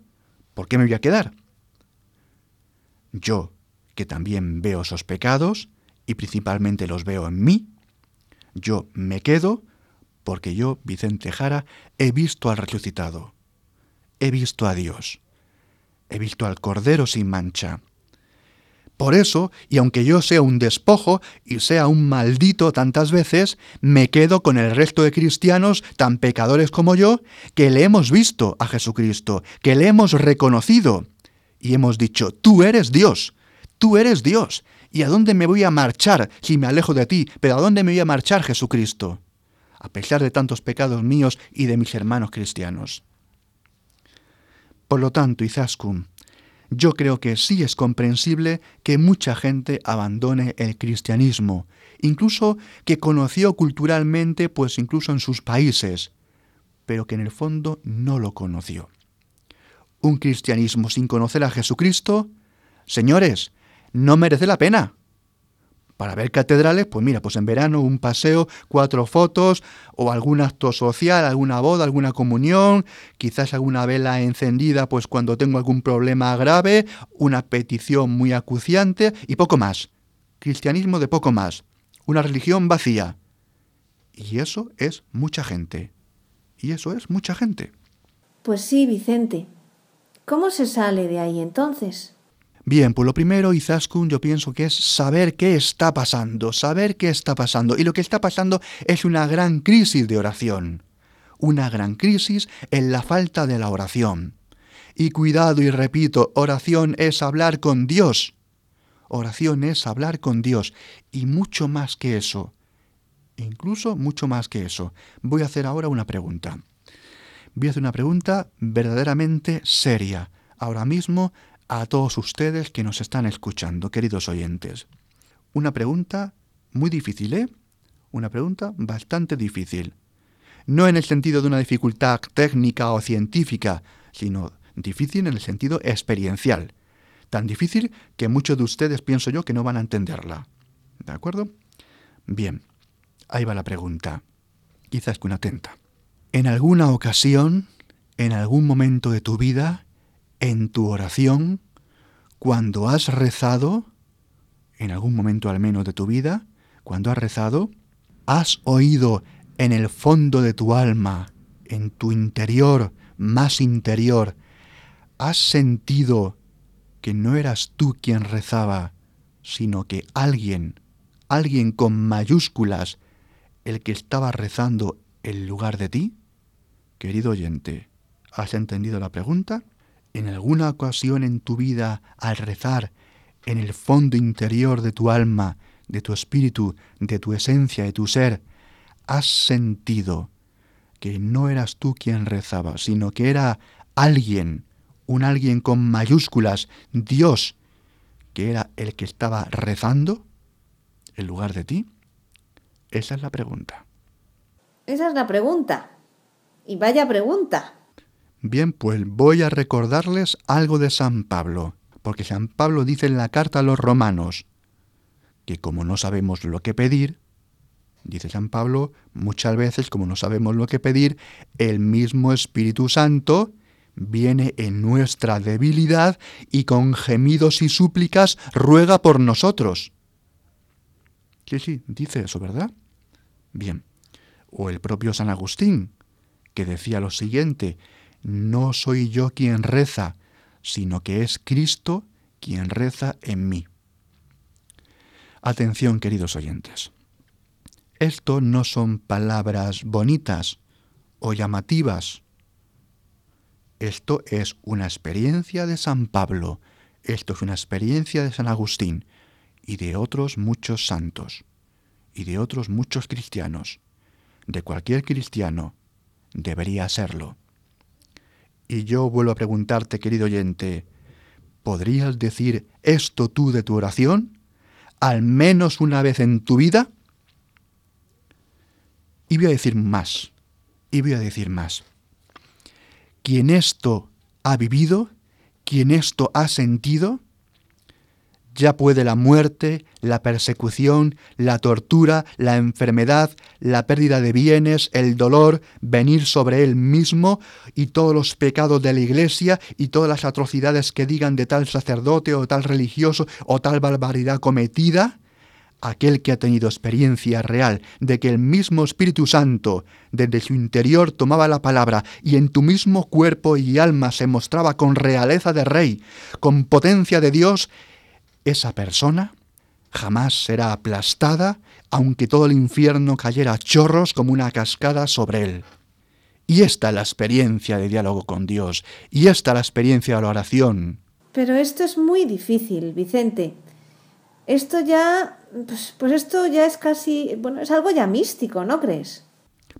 ¿por 0.54 0.68
qué 0.68 0.78
me 0.78 0.86
voy 0.86 0.94
a 0.94 1.02
quedar? 1.02 1.34
Yo, 3.12 3.52
que 3.96 4.06
también 4.06 4.62
veo 4.62 4.82
esos 4.82 5.04
pecados, 5.04 5.70
y 6.06 6.16
principalmente 6.16 6.88
los 6.88 7.04
veo 7.04 7.28
en 7.28 7.44
mí, 7.44 7.68
yo 8.54 8.88
me 8.94 9.22
quedo 9.22 9.64
porque 10.24 10.56
yo, 10.56 10.80
Vicente 10.84 11.32
Jara, 11.32 11.66
he 11.98 12.12
visto 12.12 12.50
al 12.50 12.58
resucitado, 12.58 13.34
he 14.20 14.32
visto 14.32 14.68
a 14.68 14.76
Dios, 14.76 15.22
he 16.10 16.20
visto 16.20 16.46
al 16.46 16.60
Cordero 16.60 17.08
sin 17.08 17.28
mancha. 17.28 17.82
Por 19.00 19.16
eso, 19.16 19.50
y 19.70 19.78
aunque 19.78 20.04
yo 20.04 20.22
sea 20.22 20.42
un 20.42 20.60
despojo 20.60 21.22
y 21.46 21.62
sea 21.62 21.88
un 21.88 22.10
maldito 22.10 22.74
tantas 22.74 23.14
veces, 23.14 23.58
me 23.80 24.10
quedo 24.10 24.44
con 24.44 24.58
el 24.58 24.76
resto 24.76 25.04
de 25.04 25.14
cristianos 25.14 25.86
tan 25.96 26.18
pecadores 26.18 26.70
como 26.70 26.96
yo, 26.96 27.22
que 27.54 27.70
le 27.70 27.84
hemos 27.84 28.12
visto 28.12 28.58
a 28.60 28.68
Jesucristo, 28.68 29.42
que 29.62 29.76
le 29.76 29.88
hemos 29.88 30.12
reconocido 30.12 31.06
y 31.62 31.76
hemos 31.76 31.98
dicho, 31.98 32.32
tú 32.32 32.64
eres 32.64 32.92
Dios, 32.92 33.34
tú 33.78 33.96
eres 33.96 34.22
Dios. 34.22 34.66
¿Y 34.92 35.04
a 35.04 35.08
dónde 35.08 35.34
me 35.34 35.46
voy 35.46 35.64
a 35.64 35.72
marchar 35.72 36.30
si 36.42 36.58
me 36.58 36.68
alejo 36.68 36.94
de 36.94 37.06
ti? 37.06 37.30
Pero 37.40 37.56
¿a 37.56 37.62
dónde 37.62 37.86
me 37.86 37.94
voy 37.94 38.00
a 38.02 38.06
marchar, 38.06 38.44
Jesucristo? 38.44 39.22
a 39.80 39.88
pesar 39.88 40.22
de 40.22 40.30
tantos 40.30 40.62
pecados 40.62 41.04
míos 41.04 41.40
y 41.54 41.68
de 41.68 41.78
mis 41.78 41.96
hermanos 41.96 42.32
cristianos. 42.32 43.04
Por 44.90 45.00
lo 45.00 45.12
tanto, 45.12 45.46
Izaskun, 45.46 46.08
yo 46.70 46.94
creo 46.94 47.20
que 47.20 47.36
sí 47.36 47.64
es 47.64 47.76
comprensible 47.76 48.62
que 48.84 48.98
mucha 48.98 49.36
gente 49.36 49.80
abandone 49.84 50.56
el 50.58 50.78
cristianismo, 50.78 51.68
incluso 52.00 52.58
que 52.86 52.98
conoció 52.98 53.54
culturalmente, 53.54 54.50
pues 54.50 54.78
incluso 54.78 55.12
en 55.12 55.20
sus 55.20 55.42
países, 55.42 56.12
pero 56.86 57.06
que 57.06 57.16
en 57.16 57.22
el 57.22 57.32
fondo 57.32 57.80
no 57.84 58.20
lo 58.20 58.34
conoció. 58.34 58.90
Un 60.02 60.18
cristianismo 60.18 60.90
sin 60.90 61.08
conocer 61.08 61.44
a 61.44 61.52
Jesucristo, 61.52 62.30
señores, 62.86 63.52
no 63.92 64.16
merece 64.18 64.48
la 64.48 64.58
pena. 64.58 64.94
Para 66.00 66.16
ver 66.16 66.32
catedrales, 66.32 66.86
pues 66.86 67.04
mira, 67.04 67.22
pues 67.22 67.36
en 67.36 67.46
verano 67.46 67.82
un 67.82 68.00
paseo, 68.00 68.48
cuatro 68.70 69.06
fotos 69.06 69.64
o 69.98 70.14
algún 70.14 70.40
acto 70.40 70.72
social, 70.72 71.26
alguna 71.26 71.60
boda, 71.60 71.84
alguna 71.84 72.14
comunión, 72.14 72.86
quizás 73.18 73.54
alguna 73.54 73.86
vela 73.86 74.22
encendida, 74.22 74.88
pues 74.88 75.08
cuando 75.08 75.38
tengo 75.38 75.58
algún 75.58 75.82
problema 75.82 76.38
grave, 76.38 76.86
una 77.12 77.42
petición 77.42 78.12
muy 78.12 78.32
acuciante 78.32 79.12
y 79.28 79.36
poco 79.36 79.58
más. 79.58 79.90
Cristianismo 80.40 81.00
de 81.00 81.10
poco 81.10 81.34
más. 81.34 81.66
Una 82.06 82.22
religión 82.22 82.70
vacía. 82.70 83.18
Y 84.14 84.40
eso 84.40 84.72
es 84.78 85.04
mucha 85.12 85.44
gente. 85.44 85.92
Y 86.58 86.72
eso 86.72 86.94
es 86.94 87.10
mucha 87.10 87.36
gente. 87.36 87.74
Pues 88.44 88.62
sí, 88.62 88.86
Vicente. 88.86 89.48
¿Cómo 90.24 90.50
se 90.50 90.66
sale 90.66 91.10
de 91.10 91.20
ahí 91.20 91.42
entonces? 91.42 92.16
Bien, 92.70 92.94
pues 92.94 93.08
lo 93.08 93.16
primero, 93.16 93.52
Izaskun, 93.52 94.10
yo 94.10 94.22
pienso 94.22 94.54
que 94.54 94.66
es 94.66 94.76
saber 94.76 95.36
qué 95.36 95.56
está 95.56 95.92
pasando, 95.92 96.54
saber 96.54 96.98
qué 96.98 97.10
está 97.10 97.34
pasando. 97.34 97.76
Y 97.76 97.84
lo 97.84 97.94
que 97.94 98.02
está 98.02 98.22
pasando 98.22 98.62
es 98.86 99.06
una 99.06 99.26
gran 99.26 99.62
crisis 99.62 100.08
de 100.08 100.20
oración. 100.20 100.84
Una 101.40 101.72
gran 101.72 101.96
crisis 101.96 102.48
en 102.70 102.92
la 102.92 103.02
falta 103.02 103.48
de 103.48 103.58
la 103.58 103.70
oración. 103.70 104.36
Y 104.94 105.10
cuidado 105.10 105.64
y 105.64 105.72
repito, 105.72 106.32
oración 106.36 106.94
es 107.00 107.24
hablar 107.24 107.60
con 107.60 107.88
Dios. 107.88 108.36
Oración 109.08 109.64
es 109.64 109.88
hablar 109.88 110.20
con 110.20 110.44
Dios. 110.44 110.76
Y 111.12 111.26
mucho 111.26 111.68
más 111.68 111.96
que 111.96 112.18
eso. 112.18 112.54
Incluso 113.36 113.96
mucho 113.96 114.28
más 114.28 114.48
que 114.48 114.64
eso. 114.64 114.94
Voy 115.24 115.42
a 115.42 115.46
hacer 115.46 115.66
ahora 115.66 115.88
una 115.88 116.06
pregunta. 116.06 116.60
Voy 117.56 117.70
a 117.70 117.72
hacer 117.72 117.82
una 117.82 117.94
pregunta 117.94 118.52
verdaderamente 118.60 119.60
seria. 119.64 120.30
Ahora 120.60 120.84
mismo 120.84 121.32
a 121.70 121.86
todos 121.86 122.18
ustedes 122.18 122.72
que 122.72 122.84
nos 122.84 123.00
están 123.00 123.28
escuchando, 123.28 123.92
queridos 123.92 124.28
oyentes. 124.28 124.88
Una 125.54 125.72
pregunta 125.72 126.34
muy 126.74 126.90
difícil, 126.90 127.34
¿eh? 127.34 127.48
Una 128.12 128.30
pregunta 128.30 128.74
bastante 128.76 129.38
difícil. 129.38 129.94
No 130.66 130.88
en 130.88 130.98
el 130.98 131.04
sentido 131.04 131.42
de 131.42 131.48
una 131.48 131.60
dificultad 131.60 132.22
técnica 132.34 132.92
o 132.92 133.02
científica, 133.02 133.84
sino 134.12 134.52
difícil 134.76 135.28
en 135.28 135.34
el 135.34 135.42
sentido 135.42 135.80
experiencial. 135.84 136.74
Tan 137.30 137.46
difícil 137.46 137.92
que 138.18 138.30
muchos 138.30 138.58
de 138.58 138.64
ustedes 138.64 139.04
pienso 139.04 139.30
yo 139.30 139.44
que 139.44 139.54
no 139.54 139.64
van 139.64 139.78
a 139.78 139.82
entenderla. 139.82 140.48
¿De 141.06 141.12
acuerdo? 141.12 141.50
Bien, 142.26 142.64
ahí 143.28 143.46
va 143.46 143.54
la 143.54 143.64
pregunta. 143.64 144.24
Quizás 144.90 145.20
que 145.20 145.28
una 145.28 145.36
atenta. 145.36 145.78
¿En 146.32 146.48
alguna 146.48 146.90
ocasión, 146.90 147.68
en 148.18 148.34
algún 148.34 148.66
momento 148.66 149.12
de 149.12 149.22
tu 149.22 149.38
vida, 149.38 149.86
en 150.40 150.70
tu 150.70 150.88
oración, 150.88 151.60
cuando 152.38 152.90
has 152.90 153.08
rezado, 153.08 153.86
en 154.78 154.92
algún 154.92 155.16
momento 155.16 155.50
al 155.50 155.60
menos 155.60 155.86
de 155.86 155.94
tu 155.94 156.06
vida, 156.06 156.46
cuando 156.84 157.12
has 157.12 157.18
rezado, 157.18 157.70
has 158.26 158.62
oído 158.64 159.24
en 159.58 159.72
el 159.72 159.90
fondo 159.90 160.42
de 160.42 160.54
tu 160.54 160.74
alma, 160.74 161.34
en 161.66 161.90
tu 161.90 162.12
interior 162.12 162.94
más 163.20 163.60
interior, 163.60 164.36
has 165.18 165.38
sentido 165.38 166.38
que 167.02 167.14
no 167.14 167.36
eras 167.36 167.74
tú 167.76 167.96
quien 168.02 168.22
rezaba, 168.22 168.94
sino 169.44 169.84
que 169.84 170.06
alguien, 170.14 170.80
alguien 171.28 171.74
con 171.74 171.94
mayúsculas, 172.08 172.98
el 173.66 173.82
que 173.82 173.92
estaba 173.92 174.32
rezando 174.32 174.98
en 175.22 175.48
lugar 175.48 175.78
de 175.78 175.90
ti? 175.90 176.14
Querido 176.98 177.32
oyente, 177.32 177.90
¿has 178.32 178.54
entendido 178.54 179.02
la 179.02 179.10
pregunta? 179.10 179.64
¿En 180.14 180.28
alguna 180.28 180.70
ocasión 180.70 181.24
en 181.24 181.40
tu 181.40 181.56
vida, 181.56 182.02
al 182.18 182.38
rezar, 182.38 182.92
en 183.46 183.58
el 183.58 183.74
fondo 183.74 184.18
interior 184.18 184.82
de 184.82 184.92
tu 184.92 185.10
alma, 185.10 185.58
de 185.88 186.02
tu 186.02 186.14
espíritu, 186.14 186.76
de 187.00 187.20
tu 187.20 187.34
esencia, 187.34 187.84
de 187.84 187.94
tu 187.94 188.08
ser, 188.08 188.42
has 189.08 189.26
sentido 189.26 190.30
que 191.00 191.20
no 191.20 191.50
eras 191.50 191.78
tú 191.78 191.96
quien 191.96 192.26
rezaba, 192.26 192.78
sino 192.78 193.12
que 193.12 193.30
era 193.30 193.60
alguien, 193.96 194.66
un 195.06 195.24
alguien 195.24 195.62
con 195.62 195.90
mayúsculas, 195.90 196.70
Dios, 196.92 197.56
que 198.34 198.50
era 198.50 198.70
el 198.76 198.96
que 198.96 199.06
estaba 199.06 199.46
rezando 199.46 200.26
en 201.16 201.28
lugar 201.28 201.54
de 201.54 201.64
ti? 201.64 201.86
Esa 202.92 203.16
es 203.16 203.22
la 203.22 203.30
pregunta. 203.30 203.86
Esa 204.86 205.08
es 205.08 205.14
la 205.14 205.28
pregunta. 205.28 205.92
Y 206.66 206.76
vaya 206.76 207.08
pregunta. 207.08 207.79
Bien, 208.42 208.72
pues 208.72 209.06
voy 209.06 209.42
a 209.42 209.50
recordarles 209.50 210.38
algo 210.48 210.80
de 210.80 210.90
San 210.90 211.26
Pablo, 211.26 211.76
porque 212.02 212.24
San 212.24 212.48
Pablo 212.48 212.86
dice 212.86 213.06
en 213.06 213.18
la 213.18 213.30
carta 213.30 213.60
a 213.60 213.64
los 213.64 213.78
romanos 213.78 214.46
que 215.46 215.58
como 215.58 215.84
no 215.84 215.98
sabemos 215.98 216.44
lo 216.44 216.62
que 216.62 216.74
pedir, 216.74 217.20
dice 218.04 218.30
San 218.30 218.50
Pablo, 218.50 218.94
muchas 219.14 219.56
veces 219.56 219.90
como 219.90 220.06
no 220.06 220.16
sabemos 220.16 220.56
lo 220.56 220.68
que 220.68 220.80
pedir, 220.80 221.18
el 221.58 221.80
mismo 221.80 222.34
Espíritu 222.34 222.88
Santo 222.88 223.52
viene 223.96 224.54
en 224.58 224.82
nuestra 224.82 225.40
debilidad 225.40 226.20
y 226.52 226.64
con 226.64 226.94
gemidos 226.94 227.62
y 227.62 227.70
súplicas 227.70 228.38
ruega 228.54 229.02
por 229.02 229.20
nosotros. 229.20 229.92
Sí, 231.46 231.60
sí, 231.60 231.82
dice 231.88 232.22
eso, 232.22 232.40
¿verdad? 232.40 232.72
Bien. 233.52 233.84
O 234.52 234.70
el 234.70 234.80
propio 234.80 235.14
San 235.14 235.30
Agustín, 235.30 235.92
que 236.54 236.66
decía 236.66 237.00
lo 237.00 237.10
siguiente, 237.10 237.78
no 238.24 238.74
soy 238.74 239.10
yo 239.10 239.30
quien 239.32 239.64
reza, 239.64 240.16
sino 240.62 241.02
que 241.02 241.24
es 241.24 241.40
Cristo 241.44 242.06
quien 242.40 242.70
reza 242.70 243.16
en 243.22 243.50
mí. 243.50 243.68
Atención, 245.42 246.00
queridos 246.00 246.36
oyentes. 246.36 246.92
Esto 248.00 248.42
no 248.42 248.64
son 248.64 249.00
palabras 249.00 249.84
bonitas 249.84 250.60
o 251.20 251.34
llamativas. 251.34 252.24
Esto 253.80 254.24
es 254.28 254.58
una 254.64 254.86
experiencia 254.86 255.66
de 255.66 255.78
San 255.78 256.08
Pablo, 256.08 256.60
esto 257.04 257.34
es 257.34 257.42
una 257.42 257.54
experiencia 257.54 258.24
de 258.24 258.32
San 258.32 258.48
Agustín 258.48 259.06
y 259.66 259.78
de 259.78 259.96
otros 259.96 260.38
muchos 260.38 260.88
santos 260.88 261.46
y 262.14 262.26
de 262.26 262.38
otros 262.40 262.70
muchos 262.70 263.08
cristianos. 263.08 263.80
De 264.48 264.62
cualquier 264.62 265.04
cristiano 265.04 265.76
debería 266.34 266.90
serlo. 266.90 267.38
Y 268.72 268.84
yo 268.84 269.10
vuelvo 269.10 269.32
a 269.32 269.36
preguntarte, 269.36 270.00
querido 270.00 270.26
oyente, 270.26 270.86
¿podrías 271.64 272.20
decir 272.20 272.68
esto 272.84 273.28
tú 273.28 273.52
de 273.52 273.64
tu 273.64 273.74
oración? 273.74 274.38
¿Al 275.00 275.24
menos 275.24 275.82
una 275.82 276.04
vez 276.04 276.20
en 276.20 276.42
tu 276.42 276.56
vida? 276.56 276.92
Y 279.28 279.38
voy 279.38 279.48
a 279.48 279.50
decir 279.50 279.74
más, 279.74 280.32
y 280.92 281.02
voy 281.02 281.14
a 281.14 281.20
decir 281.20 281.50
más. 281.50 281.84
Quien 283.24 283.50
esto 283.50 284.08
ha 284.44 284.56
vivido, 284.56 285.10
quien 285.64 285.90
esto 285.90 286.30
ha 286.36 286.48
sentido, 286.48 287.22
ya 288.56 288.76
puede 288.76 289.04
la 289.04 289.16
muerte, 289.16 289.86
la 290.02 290.22
persecución, 290.22 291.16
la 291.38 291.60
tortura, 291.60 292.26
la 292.38 292.58
enfermedad, 292.58 293.32
la 293.60 293.88
pérdida 293.88 294.22
de 294.22 294.34
bienes, 294.34 294.90
el 294.94 295.18
dolor, 295.18 295.62
venir 295.82 296.26
sobre 296.26 296.64
él 296.64 296.76
mismo 296.76 297.40
y 297.76 297.88
todos 297.88 298.14
los 298.14 298.36
pecados 298.36 298.82
de 298.82 298.94
la 298.94 299.00
iglesia 299.00 299.60
y 299.78 299.90
todas 299.90 300.10
las 300.10 300.26
atrocidades 300.26 300.92
que 300.92 301.06
digan 301.06 301.36
de 301.36 301.46
tal 301.46 301.68
sacerdote 301.68 302.34
o 302.34 302.48
tal 302.48 302.64
religioso 302.64 303.28
o 303.46 303.60
tal 303.60 303.80
barbaridad 303.80 304.40
cometida, 304.40 305.20
aquel 305.82 306.22
que 306.22 306.32
ha 306.32 306.38
tenido 306.38 306.68
experiencia 306.68 307.42
real 307.42 307.82
de 308.00 308.20
que 308.20 308.30
el 308.30 308.38
mismo 308.38 308.84
Espíritu 308.84 309.28
Santo 309.28 309.86
desde 310.12 310.42
su 310.42 310.54
interior 310.54 311.12
tomaba 311.12 311.48
la 311.48 311.62
palabra 311.62 312.04
y 312.22 312.36
en 312.36 312.50
tu 312.50 312.62
mismo 312.62 313.06
cuerpo 313.06 313.58
y 313.58 313.80
alma 313.80 314.12
se 314.12 314.28
mostraba 314.28 314.76
con 314.76 314.96
realeza 314.96 315.54
de 315.54 315.64
rey, 315.64 316.04
con 316.40 316.66
potencia 316.66 317.22
de 317.22 317.32
Dios, 317.32 317.70
esa 318.46 318.74
persona 318.74 319.34
jamás 319.92 320.44
será 320.44 320.72
aplastada, 320.72 321.60
aunque 321.90 322.28
todo 322.28 322.46
el 322.46 322.52
infierno 322.52 323.18
cayera 323.18 323.54
a 323.54 323.58
chorros 323.58 324.14
como 324.14 324.34
una 324.34 324.52
cascada 324.52 325.08
sobre 325.08 325.44
él. 325.44 325.64
Y 326.48 326.64
esta 326.64 326.90
es 326.90 326.96
la 326.96 327.02
experiencia 327.02 327.78
de 327.78 327.90
diálogo 327.90 328.24
con 328.24 328.46
Dios, 328.46 328.84
y 329.10 329.28
esta 329.28 329.52
es 329.52 329.56
la 329.56 329.62
experiencia 329.62 330.16
de 330.16 330.22
la 330.22 330.30
oración. 330.30 331.00
Pero 331.32 331.56
esto 331.56 331.84
es 331.84 331.98
muy 331.98 332.26
difícil, 332.26 332.94
Vicente. 332.94 333.54
Esto 334.48 334.80
ya, 334.80 335.38
pues, 335.68 335.94
pues 335.98 336.12
esto 336.12 336.48
ya 336.48 336.66
es 336.66 336.78
casi, 336.78 337.36
bueno, 337.38 337.62
es 337.62 337.70
algo 337.70 337.92
ya 337.92 338.08
místico, 338.08 338.66
¿no 338.66 338.80
crees? 338.80 339.26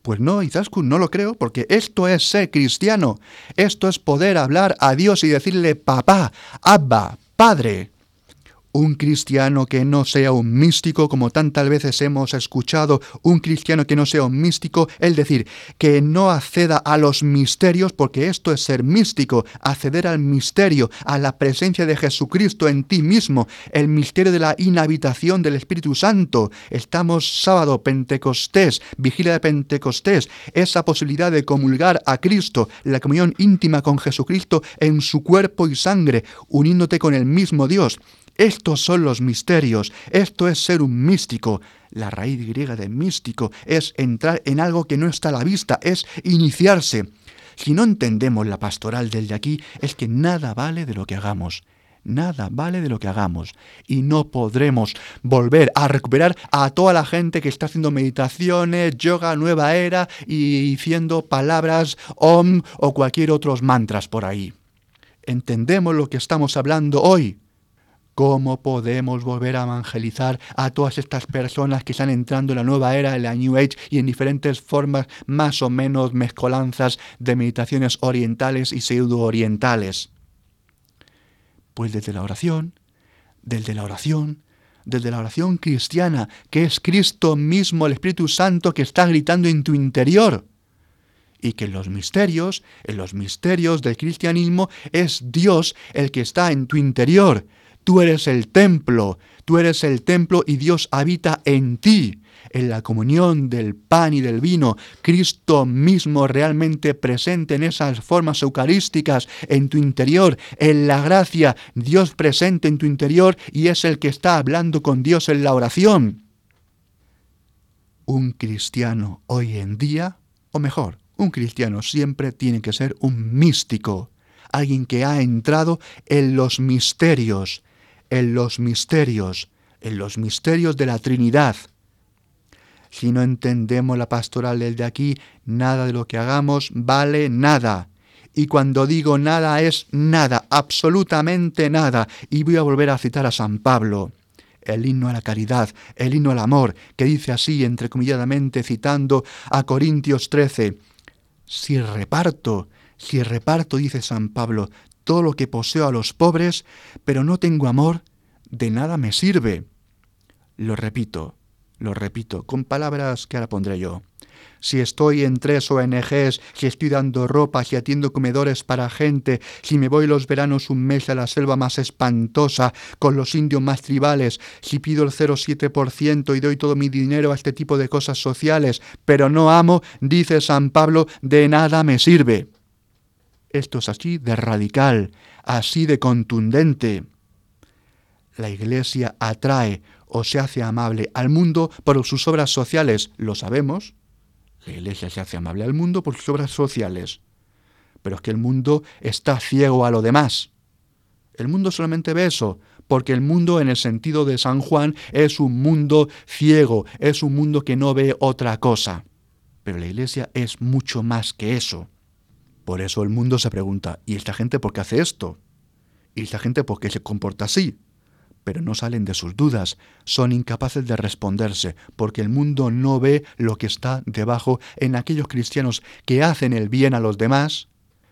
Pues 0.04 0.20
no, 0.20 0.44
Izaskun, 0.44 0.88
no 0.88 1.00
lo 1.00 1.10
creo, 1.10 1.34
porque 1.34 1.66
esto 1.70 2.08
es 2.08 2.30
ser 2.30 2.52
cristiano. 2.52 3.20
Esto 3.58 3.90
es 3.90 3.98
poder 4.00 4.38
hablar 4.38 4.78
a 4.80 4.96
Dios 4.96 5.24
y 5.24 5.28
decirle 5.28 5.76
papá, 5.76 6.32
abba, 6.62 7.18
padre 7.36 7.92
un 8.72 8.96
cristiano 8.96 9.66
que 9.66 9.86
no 9.86 10.06
sea 10.06 10.32
un 10.32 10.54
místico, 10.54 11.10
como 11.10 11.30
tantas 11.30 11.68
veces 11.70 12.02
hemos 12.02 12.34
escuchado, 12.34 13.02
un 13.22 13.40
cristiano 13.40 13.86
que 13.86 13.96
no 13.96 14.06
sea 14.06 14.24
un 14.24 14.40
místico, 14.40 14.88
es 15.00 15.16
decir, 15.16 15.48
que 15.78 16.02
no 16.02 16.32
acceda 16.32 16.78
a 16.78 16.98
los 16.98 17.24
misterios, 17.24 17.94
porque 17.94 18.28
esto 18.28 18.52
es 18.52 18.64
ser 18.64 18.84
místico, 18.84 19.46
acceder 19.62 20.08
al 20.08 20.20
misterio, 20.20 20.90
a 21.06 21.18
la 21.18 21.38
presencia 21.38 21.86
de 21.86 21.96
Jesucristo 21.96 22.68
en 22.68 22.84
ti 22.84 23.02
mismo, 23.02 23.48
el 23.72 23.88
misterio 23.88 24.32
de 24.32 24.40
la 24.40 24.56
inhabitación 24.58 25.42
del 25.42 25.56
Espíritu 25.56 25.96
Santo. 25.96 26.52
Estamos 26.70 27.42
sábado, 27.42 27.82
Pentecostés, 27.82 28.82
vigilia 28.98 29.34
de 29.34 29.40
Pentecostés, 29.40 30.30
esa 30.54 30.86
posibilidad 30.86 31.32
de 31.32 31.46
comulgar 31.46 32.02
a 32.06 32.18
Cristo, 32.18 32.70
la 32.84 33.00
comunión 33.00 33.34
íntima 33.38 33.82
con 33.82 33.98
Jesucristo 33.98 34.62
en 34.80 35.02
su 35.02 35.24
cuerpo 35.24 35.68
y 35.68 35.76
sangre, 35.76 36.24
uniéndote 36.48 37.00
con 37.00 37.14
el 37.14 37.26
mismo 37.26 37.68
Dios. 37.68 38.00
Estos 38.40 38.80
son 38.80 39.04
los 39.04 39.20
misterios, 39.20 39.92
esto 40.12 40.48
es 40.48 40.64
ser 40.64 40.82
un 40.82 41.04
místico. 41.04 41.60
La 41.90 42.10
raíz 42.10 42.48
griega 42.48 42.78
de 42.78 42.88
místico 42.88 43.52
es 43.66 43.94
entrar 43.98 44.42
en 44.46 44.62
algo 44.62 44.86
que 44.86 44.96
no 44.96 45.10
está 45.10 45.28
a 45.28 45.34
la 45.34 45.44
vista, 45.44 45.78
es 45.84 46.06
iniciarse. 46.24 47.10
Si 47.58 47.74
no 47.74 47.84
entendemos 47.84 48.48
la 48.48 48.58
pastoral 48.58 49.10
del 49.10 49.28
de 49.28 49.36
aquí, 49.36 49.62
es 49.82 49.94
que 49.94 50.08
nada 50.08 50.54
vale 50.54 50.86
de 50.86 50.94
lo 50.94 51.06
que 51.06 51.16
hagamos. 51.16 51.64
Nada 52.06 52.48
vale 52.50 52.80
de 52.80 52.88
lo 52.88 52.98
que 52.98 53.10
hagamos. 53.10 53.56
Y 53.86 54.04
no 54.04 54.32
podremos 54.32 54.94
volver 55.22 55.70
a 55.76 55.90
recuperar 55.90 56.34
a 56.50 56.70
toda 56.70 56.94
la 56.94 57.04
gente 57.04 57.42
que 57.42 57.50
está 57.50 57.66
haciendo 57.66 57.92
meditaciones, 57.92 58.96
yoga, 58.96 59.36
nueva 59.36 59.76
era 59.76 60.08
y 60.26 60.62
diciendo 60.62 61.26
palabras 61.26 61.98
om 62.16 62.62
o 62.78 62.94
cualquier 62.94 63.32
otros 63.32 63.62
mantras 63.62 64.08
por 64.08 64.24
ahí. 64.24 64.54
¿Entendemos 65.24 65.94
lo 65.94 66.10
que 66.10 66.16
estamos 66.16 66.56
hablando 66.56 67.02
hoy? 67.02 67.38
¿Cómo 68.20 68.62
podemos 68.62 69.24
volver 69.24 69.56
a 69.56 69.64
evangelizar 69.64 70.42
a 70.58 70.72
todas 70.72 70.98
estas 70.98 71.26
personas 71.26 71.86
que 71.86 71.94
están 71.94 72.10
entrando 72.10 72.52
en 72.52 72.58
la 72.58 72.66
nueva 72.66 72.98
era, 72.98 73.16
en 73.16 73.24
la 73.24 73.34
New 73.34 73.56
Age 73.56 73.78
y 73.90 73.98
en 73.98 74.08
diferentes 74.08 74.60
formas 74.60 75.08
más 75.26 75.62
o 75.62 75.70
menos 75.70 76.14
mezcolanzas 76.14 77.00
de 77.20 77.38
meditaciones 77.38 77.98
orientales 78.02 78.74
y 78.74 78.82
pseudo-orientales? 78.82 80.10
Pues 81.74 81.94
desde 81.94 82.12
la 82.12 82.22
oración, 82.22 82.78
desde 83.42 83.74
la 83.74 83.86
oración, 83.86 84.44
desde 84.84 85.12
la 85.12 85.20
oración 85.20 85.56
cristiana, 85.56 86.28
que 86.50 86.66
es 86.66 86.82
Cristo 86.82 87.38
mismo, 87.38 87.88
el 87.88 87.94
Espíritu 87.94 88.28
Santo, 88.28 88.74
que 88.74 88.82
está 88.82 89.08
gritando 89.08 89.48
en 89.48 89.64
tu 89.64 89.74
interior. 89.74 90.46
Y 91.40 91.54
que 91.54 91.64
en 91.64 91.72
los 91.72 91.88
misterios, 91.88 92.64
en 92.84 92.98
los 92.98 93.14
misterios 93.14 93.82
del 93.82 93.96
cristianismo, 93.96 94.70
es 94.92 95.22
Dios 95.24 95.74
el 95.94 96.12
que 96.12 96.20
está 96.20 96.52
en 96.52 96.68
tu 96.68 96.76
interior 96.76 97.46
Tú 97.90 98.02
eres 98.02 98.28
el 98.28 98.50
templo, 98.50 99.18
tú 99.46 99.58
eres 99.58 99.84
el 99.84 100.04
templo 100.04 100.44
y 100.46 100.58
Dios 100.58 100.90
habita 100.92 101.42
en 101.44 101.80
ti. 101.80 102.22
en 102.52 102.70
la 102.70 102.84
comunión 102.84 103.50
del 103.50 103.76
pan 103.76 104.14
y 104.14 104.22
del 104.22 104.42
vino, 104.42 104.78
Cristo 105.02 105.66
mismo 105.66 106.28
realmente 106.28 106.94
presente 106.94 107.56
en 107.56 107.64
esas 107.64 108.02
formas 108.02 108.44
eucarísticas 108.44 109.28
en 109.48 109.70
tu 109.70 109.80
interior, 109.80 110.38
en 110.58 110.86
la 110.86 111.02
gracia, 111.02 111.56
Dios 111.74 112.14
presente 112.14 112.68
en 112.68 112.78
tu 112.78 112.86
interior 112.86 113.36
y 113.52 113.70
es 113.70 113.84
el 113.86 113.98
que 113.98 114.10
está 114.10 114.38
hablando 114.38 114.84
con 114.84 115.02
Dios 115.02 115.28
en 115.28 115.44
la 115.44 115.56
oración. 115.56 116.26
Un 118.06 118.34
cristiano 118.34 119.24
hoy 119.26 119.58
en 119.58 119.80
día, 119.80 120.18
o 120.52 120.60
mejor, 120.60 121.00
un 121.18 121.32
cristiano 121.32 121.82
siempre 121.82 122.34
tiene 122.34 122.62
que 122.62 122.72
ser 122.72 122.96
un 123.00 123.34
místico, 123.34 124.12
alguien 124.52 124.86
que 124.86 125.06
ha 125.06 125.22
entrado 125.22 125.80
en 126.06 126.36
los 126.36 126.60
misterios, 126.60 127.64
en 128.10 128.34
los 128.34 128.60
misterios, 128.60 129.50
en 129.82 129.98
los 129.98 130.18
misterios 130.18 130.78
de 130.78 130.86
la 130.86 131.00
Trinidad. 131.00 131.56
Si 132.90 133.12
no 133.12 133.22
entendemos 133.22 133.98
la 133.98 134.10
pastoral 134.10 134.60
del 134.60 134.76
de 134.76 134.84
aquí, 134.84 135.16
nada 135.46 135.86
de 135.86 135.94
lo 135.94 136.08
que 136.08 136.18
hagamos 136.18 136.72
vale 136.74 137.30
nada. 137.30 137.90
Y 138.34 138.48
cuando 138.48 138.88
digo 138.88 139.18
nada 139.18 139.62
es 139.62 139.88
nada, 139.92 140.46
absolutamente 140.50 141.70
nada. 141.70 142.08
Y 142.30 142.44
voy 142.44 142.58
a 142.58 142.62
volver 142.62 142.90
a 142.90 142.98
citar 142.98 143.26
a 143.26 143.32
San 143.32 143.60
Pablo, 143.60 144.12
el 144.62 144.86
himno 144.86 145.10
a 145.10 145.14
la 145.14 145.22
caridad, 145.22 145.70
el 145.96 146.16
himno 146.16 146.32
al 146.32 146.40
amor, 146.40 146.76
que 146.96 147.06
dice 147.06 147.32
así, 147.32 147.64
entrecomilladamente, 147.64 148.64
citando 148.64 149.24
a 149.50 149.64
Corintios 149.64 150.30
13, 150.30 150.78
si 151.46 151.82
reparto, 151.82 152.70
si 152.98 153.24
reparto, 153.24 153.78
dice 153.78 154.02
San 154.02 154.30
Pablo, 154.30 154.70
todo 155.04 155.22
lo 155.24 155.34
que 155.34 155.48
poseo 155.48 155.88
a 155.88 155.92
los 155.92 156.14
pobres, 156.14 156.66
pero 157.06 157.24
no 157.24 157.38
tengo 157.38 157.68
amor, 157.68 158.04
de 158.50 158.72
nada 158.72 158.98
me 158.98 159.12
sirve. 159.12 159.66
Lo 160.58 160.76
repito, 160.76 161.36
lo 161.78 161.94
repito, 161.94 162.44
con 162.44 162.66
palabras 162.66 163.28
que 163.28 163.38
ahora 163.38 163.50
pondré 163.50 163.80
yo. 163.80 164.02
Si 164.62 164.80
estoy 164.80 165.24
en 165.24 165.38
tres 165.38 165.72
ONGs, 165.72 166.42
si 166.54 166.68
estoy 166.68 166.90
dando 166.90 167.28
ropa, 167.28 167.64
si 167.64 167.78
atiendo 167.78 168.12
comedores 168.12 168.64
para 168.64 168.90
gente, 168.90 169.40
si 169.62 169.78
me 169.78 169.88
voy 169.88 170.06
los 170.06 170.28
veranos 170.28 170.70
un 170.70 170.84
mes 170.84 171.10
a 171.10 171.16
la 171.16 171.28
selva 171.28 171.56
más 171.56 171.78
espantosa, 171.80 172.74
con 173.00 173.16
los 173.16 173.36
indios 173.36 173.62
más 173.62 173.82
tribales, 173.82 174.40
si 174.62 174.80
pido 174.80 175.04
el 175.04 175.12
0,7% 175.12 176.36
y 176.36 176.40
doy 176.40 176.58
todo 176.58 176.76
mi 176.76 176.90
dinero 176.90 177.32
a 177.32 177.36
este 177.36 177.54
tipo 177.54 177.78
de 177.78 177.88
cosas 177.88 178.22
sociales, 178.22 178.82
pero 179.06 179.30
no 179.30 179.50
amo, 179.50 179.82
dice 180.02 180.42
San 180.42 180.72
Pablo, 180.72 181.08
de 181.22 181.48
nada 181.48 181.84
me 181.84 181.98
sirve. 182.00 182.50
Esto 183.50 183.80
es 183.80 183.90
así 183.90 184.18
de 184.18 184.36
radical, 184.36 185.12
así 185.44 185.86
de 185.86 186.00
contundente 186.00 187.04
la 188.40 188.50
Iglesia 188.50 189.16
atrae 189.20 189.82
o 190.08 190.24
se 190.24 190.40
hace 190.40 190.64
amable 190.64 191.12
al 191.14 191.30
mundo 191.30 191.70
por 191.84 192.04
sus 192.06 192.28
obras 192.28 192.50
sociales, 192.50 193.12
lo 193.18 193.36
sabemos. 193.36 193.94
La 194.66 194.74
Iglesia 194.74 195.10
se 195.10 195.20
hace 195.20 195.38
amable 195.38 195.64
al 195.64 195.74
mundo 195.74 196.02
por 196.02 196.16
sus 196.16 196.30
obras 196.30 196.52
sociales. 196.52 197.22
Pero 198.02 198.16
es 198.16 198.22
que 198.22 198.32
el 198.32 198.38
mundo 198.38 198.84
está 199.02 199.40
ciego 199.40 199.86
a 199.86 199.92
lo 199.92 200.02
demás. 200.02 200.52
El 201.34 201.48
mundo 201.48 201.70
solamente 201.72 202.14
ve 202.14 202.26
eso, 202.26 202.60
porque 202.88 203.14
el 203.14 203.22
mundo 203.22 203.62
en 203.62 203.70
el 203.70 203.78
sentido 203.78 204.26
de 204.26 204.38
San 204.38 204.62
Juan 204.62 204.96
es 205.12 205.40
un 205.40 205.62
mundo 205.62 206.10
ciego, 206.26 206.86
es 207.00 207.24
un 207.24 207.36
mundo 207.36 207.64
que 207.64 207.76
no 207.76 207.94
ve 207.94 208.16
otra 208.20 208.58
cosa. 208.58 209.04
Pero 209.64 209.78
la 209.78 209.88
Iglesia 209.88 210.30
es 210.34 210.62
mucho 210.62 211.04
más 211.04 211.34
que 211.34 211.56
eso. 211.56 211.88
Por 212.70 212.82
eso 212.82 213.02
el 213.02 213.10
mundo 213.10 213.40
se 213.40 213.50
pregunta, 213.50 213.98
¿y 214.06 214.14
esta 214.14 214.32
gente 214.32 214.60
por 214.60 214.74
qué 214.74 214.82
hace 214.82 215.02
esto? 215.02 215.40
¿Y 216.14 216.22
esta 216.22 216.38
gente 216.38 216.64
por 216.64 216.80
qué 216.80 216.92
se 216.92 217.00
comporta 217.00 217.46
así? 217.46 217.80
pero 218.44 218.62
no 218.62 218.76
salen 218.76 219.06
de 219.06 219.16
sus 219.16 219.36
dudas, 219.36 219.80
son 220.06 220.32
incapaces 220.32 220.86
de 220.86 220.96
responderse, 220.96 221.76
porque 221.96 222.22
el 222.22 222.30
mundo 222.30 222.70
no 222.70 223.00
ve 223.00 223.24
lo 223.38 223.58
que 223.58 223.66
está 223.66 224.04
debajo 224.06 224.60
en 224.78 224.96
aquellos 224.96 225.28
cristianos 225.28 225.82
que 226.06 226.22
hacen 226.22 226.54
el 226.54 226.70
bien 226.70 226.94
a 226.94 227.00
los 227.00 227.18
demás, 227.18 227.70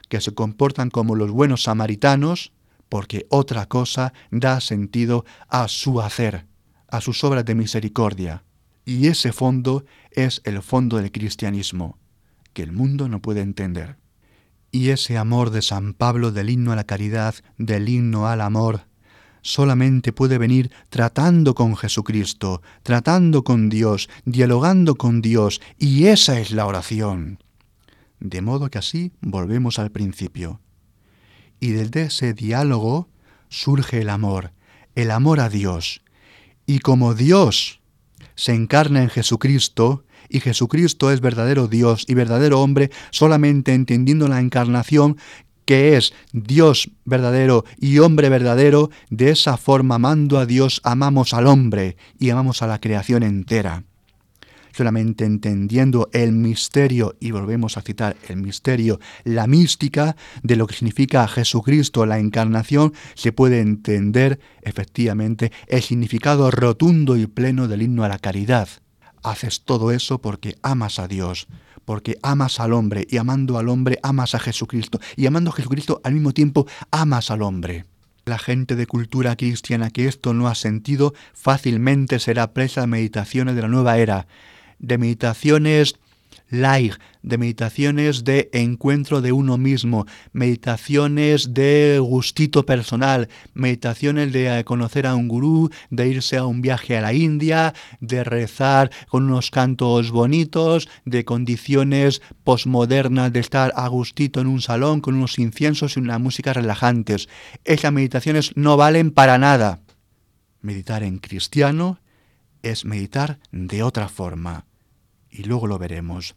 que 0.10 0.22
se 0.22 0.34
comportan 0.34 0.90
como 0.90 1.14
los 1.14 1.30
buenos 1.30 1.62
samaritanos, 1.64 2.52
porque 2.90 3.28
otra 3.30 3.68
cosa 3.68 4.12
da 4.32 4.60
sentido 4.60 5.24
a 5.50 5.68
su 5.68 6.02
hacer, 6.02 6.48
a 6.88 7.00
sus 7.00 7.24
obras 7.24 7.46
de 7.46 7.54
misericordia. 7.54 8.44
Y 8.86 9.06
ese 9.06 9.34
fondo 9.34 9.86
es 10.10 10.42
el 10.46 10.64
fondo 10.64 10.98
del 10.98 11.12
cristianismo, 11.12 12.00
que 12.54 12.64
el 12.64 12.72
mundo 12.72 13.08
no 13.08 13.22
puede 13.22 13.42
entender. 13.42 13.98
Y 14.78 14.92
ese 14.92 15.18
amor 15.18 15.50
de 15.50 15.64
San 15.64 15.96
Pablo 15.96 16.32
del 16.32 16.52
himno 16.52 16.72
a 16.72 16.76
la 16.76 16.84
caridad, 16.84 17.34
del 17.58 17.90
himno 17.90 18.28
al 18.28 18.42
amor, 18.42 18.82
solamente 19.42 20.14
puede 20.14 20.38
venir 20.38 20.72
tratando 20.92 21.56
con 21.56 21.76
Jesucristo, 21.76 22.62
tratando 22.84 23.44
con 23.44 23.70
Dios, 23.70 24.08
dialogando 24.26 24.94
con 24.94 25.24
Dios, 25.24 25.62
y 25.80 26.06
esa 26.06 26.40
es 26.40 26.52
la 26.52 26.68
oración. 26.68 27.40
De 28.20 28.42
modo 28.42 28.70
que 28.70 28.78
así 28.78 29.14
volvemos 29.20 29.80
al 29.80 29.90
principio. 29.90 30.62
Y 31.60 31.70
desde 31.70 32.04
ese 32.04 32.36
diálogo 32.36 33.10
surge 33.50 34.02
el 34.02 34.12
amor, 34.12 34.54
el 34.94 35.10
amor 35.10 35.40
a 35.40 35.50
Dios. 35.50 36.04
Y 36.68 36.82
como 36.82 37.16
Dios 37.16 37.82
se 38.36 38.54
encarna 38.54 39.02
en 39.02 39.10
Jesucristo, 39.10 40.06
y 40.30 40.40
Jesucristo 40.40 41.12
es 41.12 41.22
verdadero 41.22 41.68
Dios 41.68 42.06
y 42.08 42.14
verdadero 42.14 42.62
hombre, 42.62 42.92
solamente 43.12 43.74
entendiendo 43.74 44.28
la 44.28 44.40
encarnación 44.40 45.18
que 45.68 45.98
es 45.98 46.14
Dios 46.32 46.90
verdadero 47.04 47.66
y 47.78 48.00
hombre 48.00 48.30
verdadero, 48.30 48.90
de 49.10 49.32
esa 49.32 49.58
forma, 49.58 49.96
amando 49.96 50.40
a 50.40 50.46
Dios, 50.46 50.80
amamos 50.86 51.34
al 51.34 51.46
hombre 51.46 51.98
y 52.18 52.30
amamos 52.30 52.62
a 52.62 52.68
la 52.68 52.80
creación 52.80 53.22
entera. 53.22 53.84
Solamente 54.72 55.26
entendiendo 55.26 56.10
el 56.14 56.32
misterio, 56.32 57.18
y 57.20 57.32
volvemos 57.32 57.78
a 57.78 57.82
citar 57.82 58.16
el 58.30 58.38
misterio, 58.38 59.00
la 59.26 59.46
mística 59.46 60.16
de 60.42 60.56
lo 60.56 60.68
que 60.68 60.76
significa 60.76 61.28
Jesucristo, 61.28 62.06
la 62.06 62.20
encarnación, 62.20 62.94
se 63.16 63.34
puede 63.34 63.60
entender 63.60 64.40
efectivamente 64.62 65.52
el 65.68 65.82
significado 65.82 66.50
rotundo 66.50 67.18
y 67.18 67.28
pleno 67.28 67.68
del 67.68 67.82
himno 67.82 68.06
a 68.06 68.08
la 68.08 68.20
caridad. 68.20 68.70
Haces 69.28 69.60
todo 69.60 69.92
eso 69.92 70.22
porque 70.22 70.56
amas 70.62 71.00
a 71.00 71.10
Dios, 71.10 71.48
porque 71.84 72.18
amas 72.24 72.62
al 72.62 72.72
hombre 72.72 73.06
y 73.10 73.18
amando 73.18 73.58
al 73.58 73.68
hombre 73.68 74.00
amas 74.02 74.36
a 74.36 74.40
Jesucristo 74.40 75.02
y 75.18 75.26
amando 75.26 75.50
a 75.50 75.54
Jesucristo 75.54 76.00
al 76.06 76.14
mismo 76.14 76.32
tiempo 76.32 76.66
amas 76.92 77.30
al 77.30 77.42
hombre. 77.42 77.84
La 78.24 78.40
gente 78.40 78.78
de 78.78 78.88
cultura 78.88 79.36
cristiana 79.36 79.90
que 79.90 80.08
esto 80.08 80.34
no 80.34 80.48
ha 80.48 80.56
sentido 80.56 81.14
fácilmente 81.34 82.20
será 82.20 82.54
presa 82.54 82.80
de 82.82 82.88
meditaciones 82.88 83.56
de 83.56 83.64
la 83.64 83.68
nueva 83.68 83.98
era, 83.98 84.28
de 84.80 84.98
meditaciones 84.98 85.96
laig, 86.50 86.98
de 87.22 87.38
meditaciones 87.38 88.24
de 88.24 88.50
encuentro 88.54 89.22
de 89.22 89.32
uno 89.32 89.58
mismo, 89.58 90.06
meditaciones 90.32 91.54
de 91.54 92.00
gustito 92.02 92.66
personal, 92.66 93.28
meditaciones 93.54 94.32
de 94.32 94.64
conocer 94.64 95.08
a 95.08 95.16
un 95.16 95.28
gurú, 95.28 95.70
de 95.90 96.08
irse 96.08 96.38
a 96.38 96.46
un 96.46 96.62
viaje 96.62 96.98
a 96.98 97.02
la 97.02 97.14
India, 97.14 97.74
de 98.00 98.24
rezar 98.24 98.92
con 99.10 99.26
unos 99.26 99.52
cantos 99.52 100.12
bonitos, 100.12 100.88
de 101.06 101.26
condiciones 101.26 102.22
posmodernas 102.44 103.34
de 103.34 103.40
estar 103.40 103.74
a 103.76 103.88
gustito 103.88 104.40
en 104.40 104.48
un 104.48 104.62
salón 104.62 105.02
con 105.02 105.16
unos 105.16 105.40
inciensos 105.40 105.98
y 105.98 106.00
una 106.00 106.20
música 106.20 106.54
relajantes. 106.54 107.28
Esas 107.66 107.92
meditaciones 107.92 108.52
no 108.56 108.78
valen 108.78 109.12
para 109.12 109.38
nada. 109.38 109.82
Meditar 110.62 111.04
en 111.04 111.20
cristiano 111.20 112.00
es 112.64 112.86
meditar 112.86 113.40
de 113.52 113.84
otra 113.84 114.08
forma 114.08 114.66
y 115.38 115.44
luego 115.44 115.68
lo 115.68 115.78
veremos. 115.78 116.36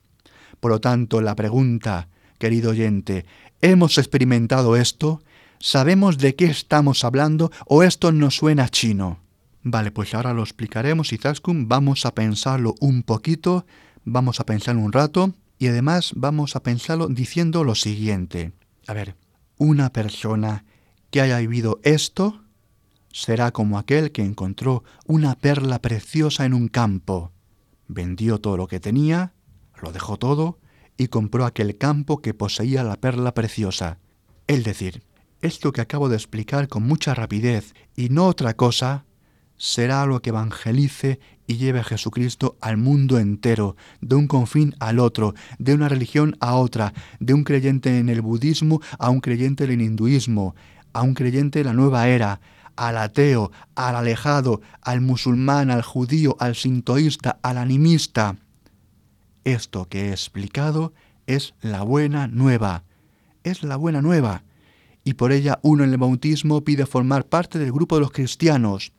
Por 0.61 0.71
lo 0.71 0.81
tanto, 0.81 1.21
la 1.21 1.35
pregunta, 1.35 2.09
querido 2.39 2.71
oyente, 2.71 3.25
¿hemos 3.63 3.99
experimentado 3.99 4.77
esto? 4.77 5.23
¿Sabemos 5.59 6.19
de 6.19 6.35
qué 6.35 6.47
estamos 6.47 7.05
hablando 7.05 7.51
o 7.67 7.83
esto 7.83 8.13
nos 8.13 8.37
suena 8.37 8.69
chino? 8.69 9.21
Vale, 9.63 9.91
pues 9.91 10.15
ahora 10.15 10.35
lo 10.35 10.43
explicaremos 10.43 11.13
y 11.13 11.19
Zaskum 11.19 11.69
vamos 11.69 12.07
a 12.07 12.15
pensarlo 12.15 12.75
un 12.81 13.03
poquito, 13.03 13.67
vamos 14.05 14.41
a 14.41 14.45
pensarlo 14.45 14.81
un 14.81 14.93
rato 14.93 15.35
y 15.59 15.67
además 15.67 16.13
vamos 16.15 16.57
a 16.57 16.63
pensarlo 16.63 17.09
diciendo 17.09 17.65
lo 17.65 17.75
siguiente. 17.75 18.53
A 18.87 18.95
ver, 18.95 19.17
una 19.59 19.93
persona 19.93 20.65
que 21.11 21.21
haya 21.21 21.39
vivido 21.39 21.81
esto 21.83 22.43
será 23.13 23.51
como 23.51 23.79
aquel 23.79 24.13
que 24.13 24.25
encontró 24.25 24.85
una 25.05 25.35
perla 25.35 25.81
preciosa 25.81 26.45
en 26.47 26.55
un 26.55 26.69
campo 26.69 27.33
vendió 27.91 28.39
todo 28.41 28.57
lo 28.57 28.67
que 28.67 28.81
tenía, 28.81 29.35
lo 29.83 29.93
dejó 29.93 30.17
todo 30.17 30.59
y 30.97 31.09
compró 31.09 31.45
aquel 31.45 31.77
campo 31.77 32.23
que 32.23 32.35
poseía 32.35 32.85
la 32.85 32.97
perla 32.97 33.35
preciosa. 33.35 33.99
Es 34.47 34.65
decir, 34.65 35.03
esto 35.41 35.73
que 35.73 35.81
acabo 35.81 36.09
de 36.09 36.17
explicar 36.17 36.69
con 36.69 36.83
mucha 36.83 37.15
rapidez 37.15 37.75
y 37.97 38.09
no 38.11 38.27
otra 38.27 38.55
cosa, 38.55 39.05
será 39.57 40.07
lo 40.07 40.23
que 40.23 40.31
evangelice 40.31 41.21
y 41.47 41.57
lleve 41.57 41.81
a 41.81 41.85
Jesucristo 41.85 42.57
al 42.61 42.77
mundo 42.77 43.19
entero, 43.19 43.77
de 44.01 44.15
un 44.15 44.27
confín 44.27 44.75
al 44.79 44.99
otro, 44.99 45.35
de 45.59 45.75
una 45.75 45.89
religión 45.89 46.37
a 46.41 46.55
otra, 46.55 46.95
de 47.19 47.35
un 47.35 47.45
creyente 47.45 47.99
en 47.99 48.09
el 48.09 48.23
budismo 48.23 48.81
a 48.99 49.11
un 49.11 49.21
creyente 49.21 49.65
en 49.65 49.73
el 49.73 49.83
hinduismo, 49.83 50.55
a 50.93 51.03
un 51.03 51.15
creyente 51.15 51.61
en 51.61 51.67
la 51.67 51.73
nueva 51.73 52.09
era, 52.09 52.41
al 52.81 52.97
ateo, 52.97 53.53
al 53.75 53.95
alejado, 53.95 54.63
al 54.81 55.03
musulmán, 55.03 55.71
al 55.71 55.83
judío, 55.83 56.35
al 56.41 56.55
sintoísta, 56.55 57.39
al 57.43 57.59
animista. 57.59 58.37
Esto 59.45 59.87
que 59.87 60.07
he 60.07 60.11
explicado 60.13 60.95
es 61.27 61.53
la 61.61 61.83
buena 61.83 62.27
nueva. 62.27 62.85
Es 63.45 63.63
la 63.63 63.77
buena 63.77 64.01
nueva. 64.01 64.45
Y 65.05 65.13
por 65.15 65.31
ella 65.31 65.59
uno 65.61 65.85
en 65.85 65.91
el 65.91 65.99
bautismo 65.99 66.65
pide 66.65 66.87
formar 66.87 67.27
parte 67.27 67.59
del 67.59 67.71
grupo 67.71 67.97
de 67.97 68.01
los 68.01 68.13
cristianos. 68.13 68.93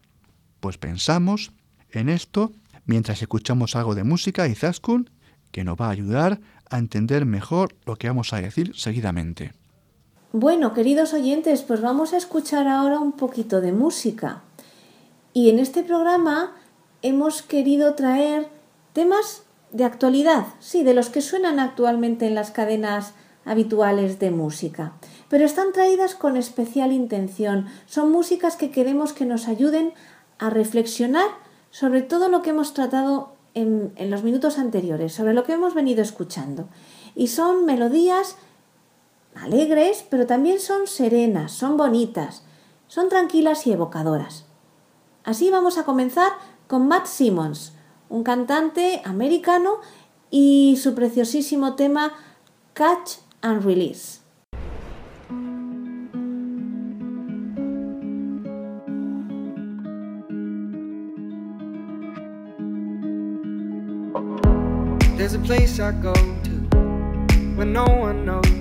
Pues 0.60 0.78
pensamos 0.78 1.52
en 1.90 2.10
esto 2.10 2.52
mientras 2.86 3.20
escuchamos 3.24 3.76
algo 3.76 3.96
de 3.96 4.04
música 4.04 4.48
y 4.48 4.54
Zaskun 4.54 5.10
que 5.50 5.64
nos 5.64 5.76
va 5.76 5.88
a 5.88 5.92
ayudar 5.92 6.40
a 6.70 6.78
entender 6.78 7.26
mejor 7.26 7.76
lo 7.88 7.96
que 7.96 8.10
vamos 8.10 8.32
a 8.32 8.42
decir 8.42 8.74
seguidamente. 8.76 9.54
Bueno, 10.34 10.74
queridos 10.74 11.14
oyentes, 11.14 11.62
pues 11.62 11.82
vamos 11.82 12.14
a 12.14 12.18
escuchar 12.18 12.66
ahora 12.70 13.02
un 13.02 13.12
poquito 13.12 13.60
de 13.60 13.74
música. 13.74 14.44
Y 15.34 15.50
en 15.50 15.60
este 15.60 15.84
programa 15.84 16.56
hemos 17.02 17.42
querido 17.42 17.96
traer 17.96 18.48
temas 18.94 19.44
de 19.74 19.84
actualidad, 19.84 20.46
sí, 20.60 20.84
de 20.84 20.94
los 20.94 21.10
que 21.10 21.20
suenan 21.20 21.60
actualmente 21.60 22.28
en 22.28 22.36
las 22.36 22.52
cadenas 22.52 23.14
habituales 23.44 24.20
de 24.20 24.32
música, 24.32 24.94
pero 25.28 25.44
están 25.44 25.74
traídas 25.74 26.16
con 26.16 26.38
especial 26.38 26.94
intención. 26.94 27.66
Son 27.86 28.10
músicas 28.10 28.56
que 28.56 28.72
queremos 28.72 29.12
que 29.12 29.26
nos 29.26 29.50
ayuden 29.50 29.94
a 30.40 30.50
reflexionar 30.50 31.28
sobre 31.72 32.04
todo 32.04 32.30
lo 32.30 32.42
que 32.42 32.52
hemos 32.52 32.74
tratado 32.74 33.34
en, 33.54 33.92
los 34.10 34.24
minutos 34.24 34.60
anteriores, 34.60 35.14
sobre 35.14 35.34
lo 35.34 35.44
que 35.44 35.54
hemos 35.54 35.74
venido 35.74 36.02
escuchando. 36.02 36.70
Y 37.16 37.28
son 37.28 37.66
melodías 37.66 38.38
alegres, 39.36 40.06
pero 40.10 40.28
también 40.28 40.60
son 40.60 40.88
serenas, 40.88 41.52
son 41.52 41.78
bonitas, 41.78 42.44
son 42.88 43.10
tranquilas 43.10 43.66
y 43.68 43.72
evocadoras. 43.72 44.46
Así 45.24 45.50
vamos 45.52 45.78
a 45.78 45.84
comenzar 45.84 46.32
con 46.68 46.88
Matt 46.88 47.06
Simmons, 47.06 47.74
un 48.10 48.24
cantante 48.24 49.02
americano 49.06 49.80
y 50.30 50.78
su 50.82 50.96
preciosísimo 50.96 51.76
tema 51.76 52.14
Catch 52.74 53.20
and 53.42 53.64
Release. 53.64 54.20
There's 65.18 65.36
a 65.36 65.40
place 65.40 65.80
I 65.80 65.92
go 65.92 66.14
to 66.14 66.78
when 67.56 67.72
no 67.74 67.86
one 67.86 68.26
knows. 68.26 68.61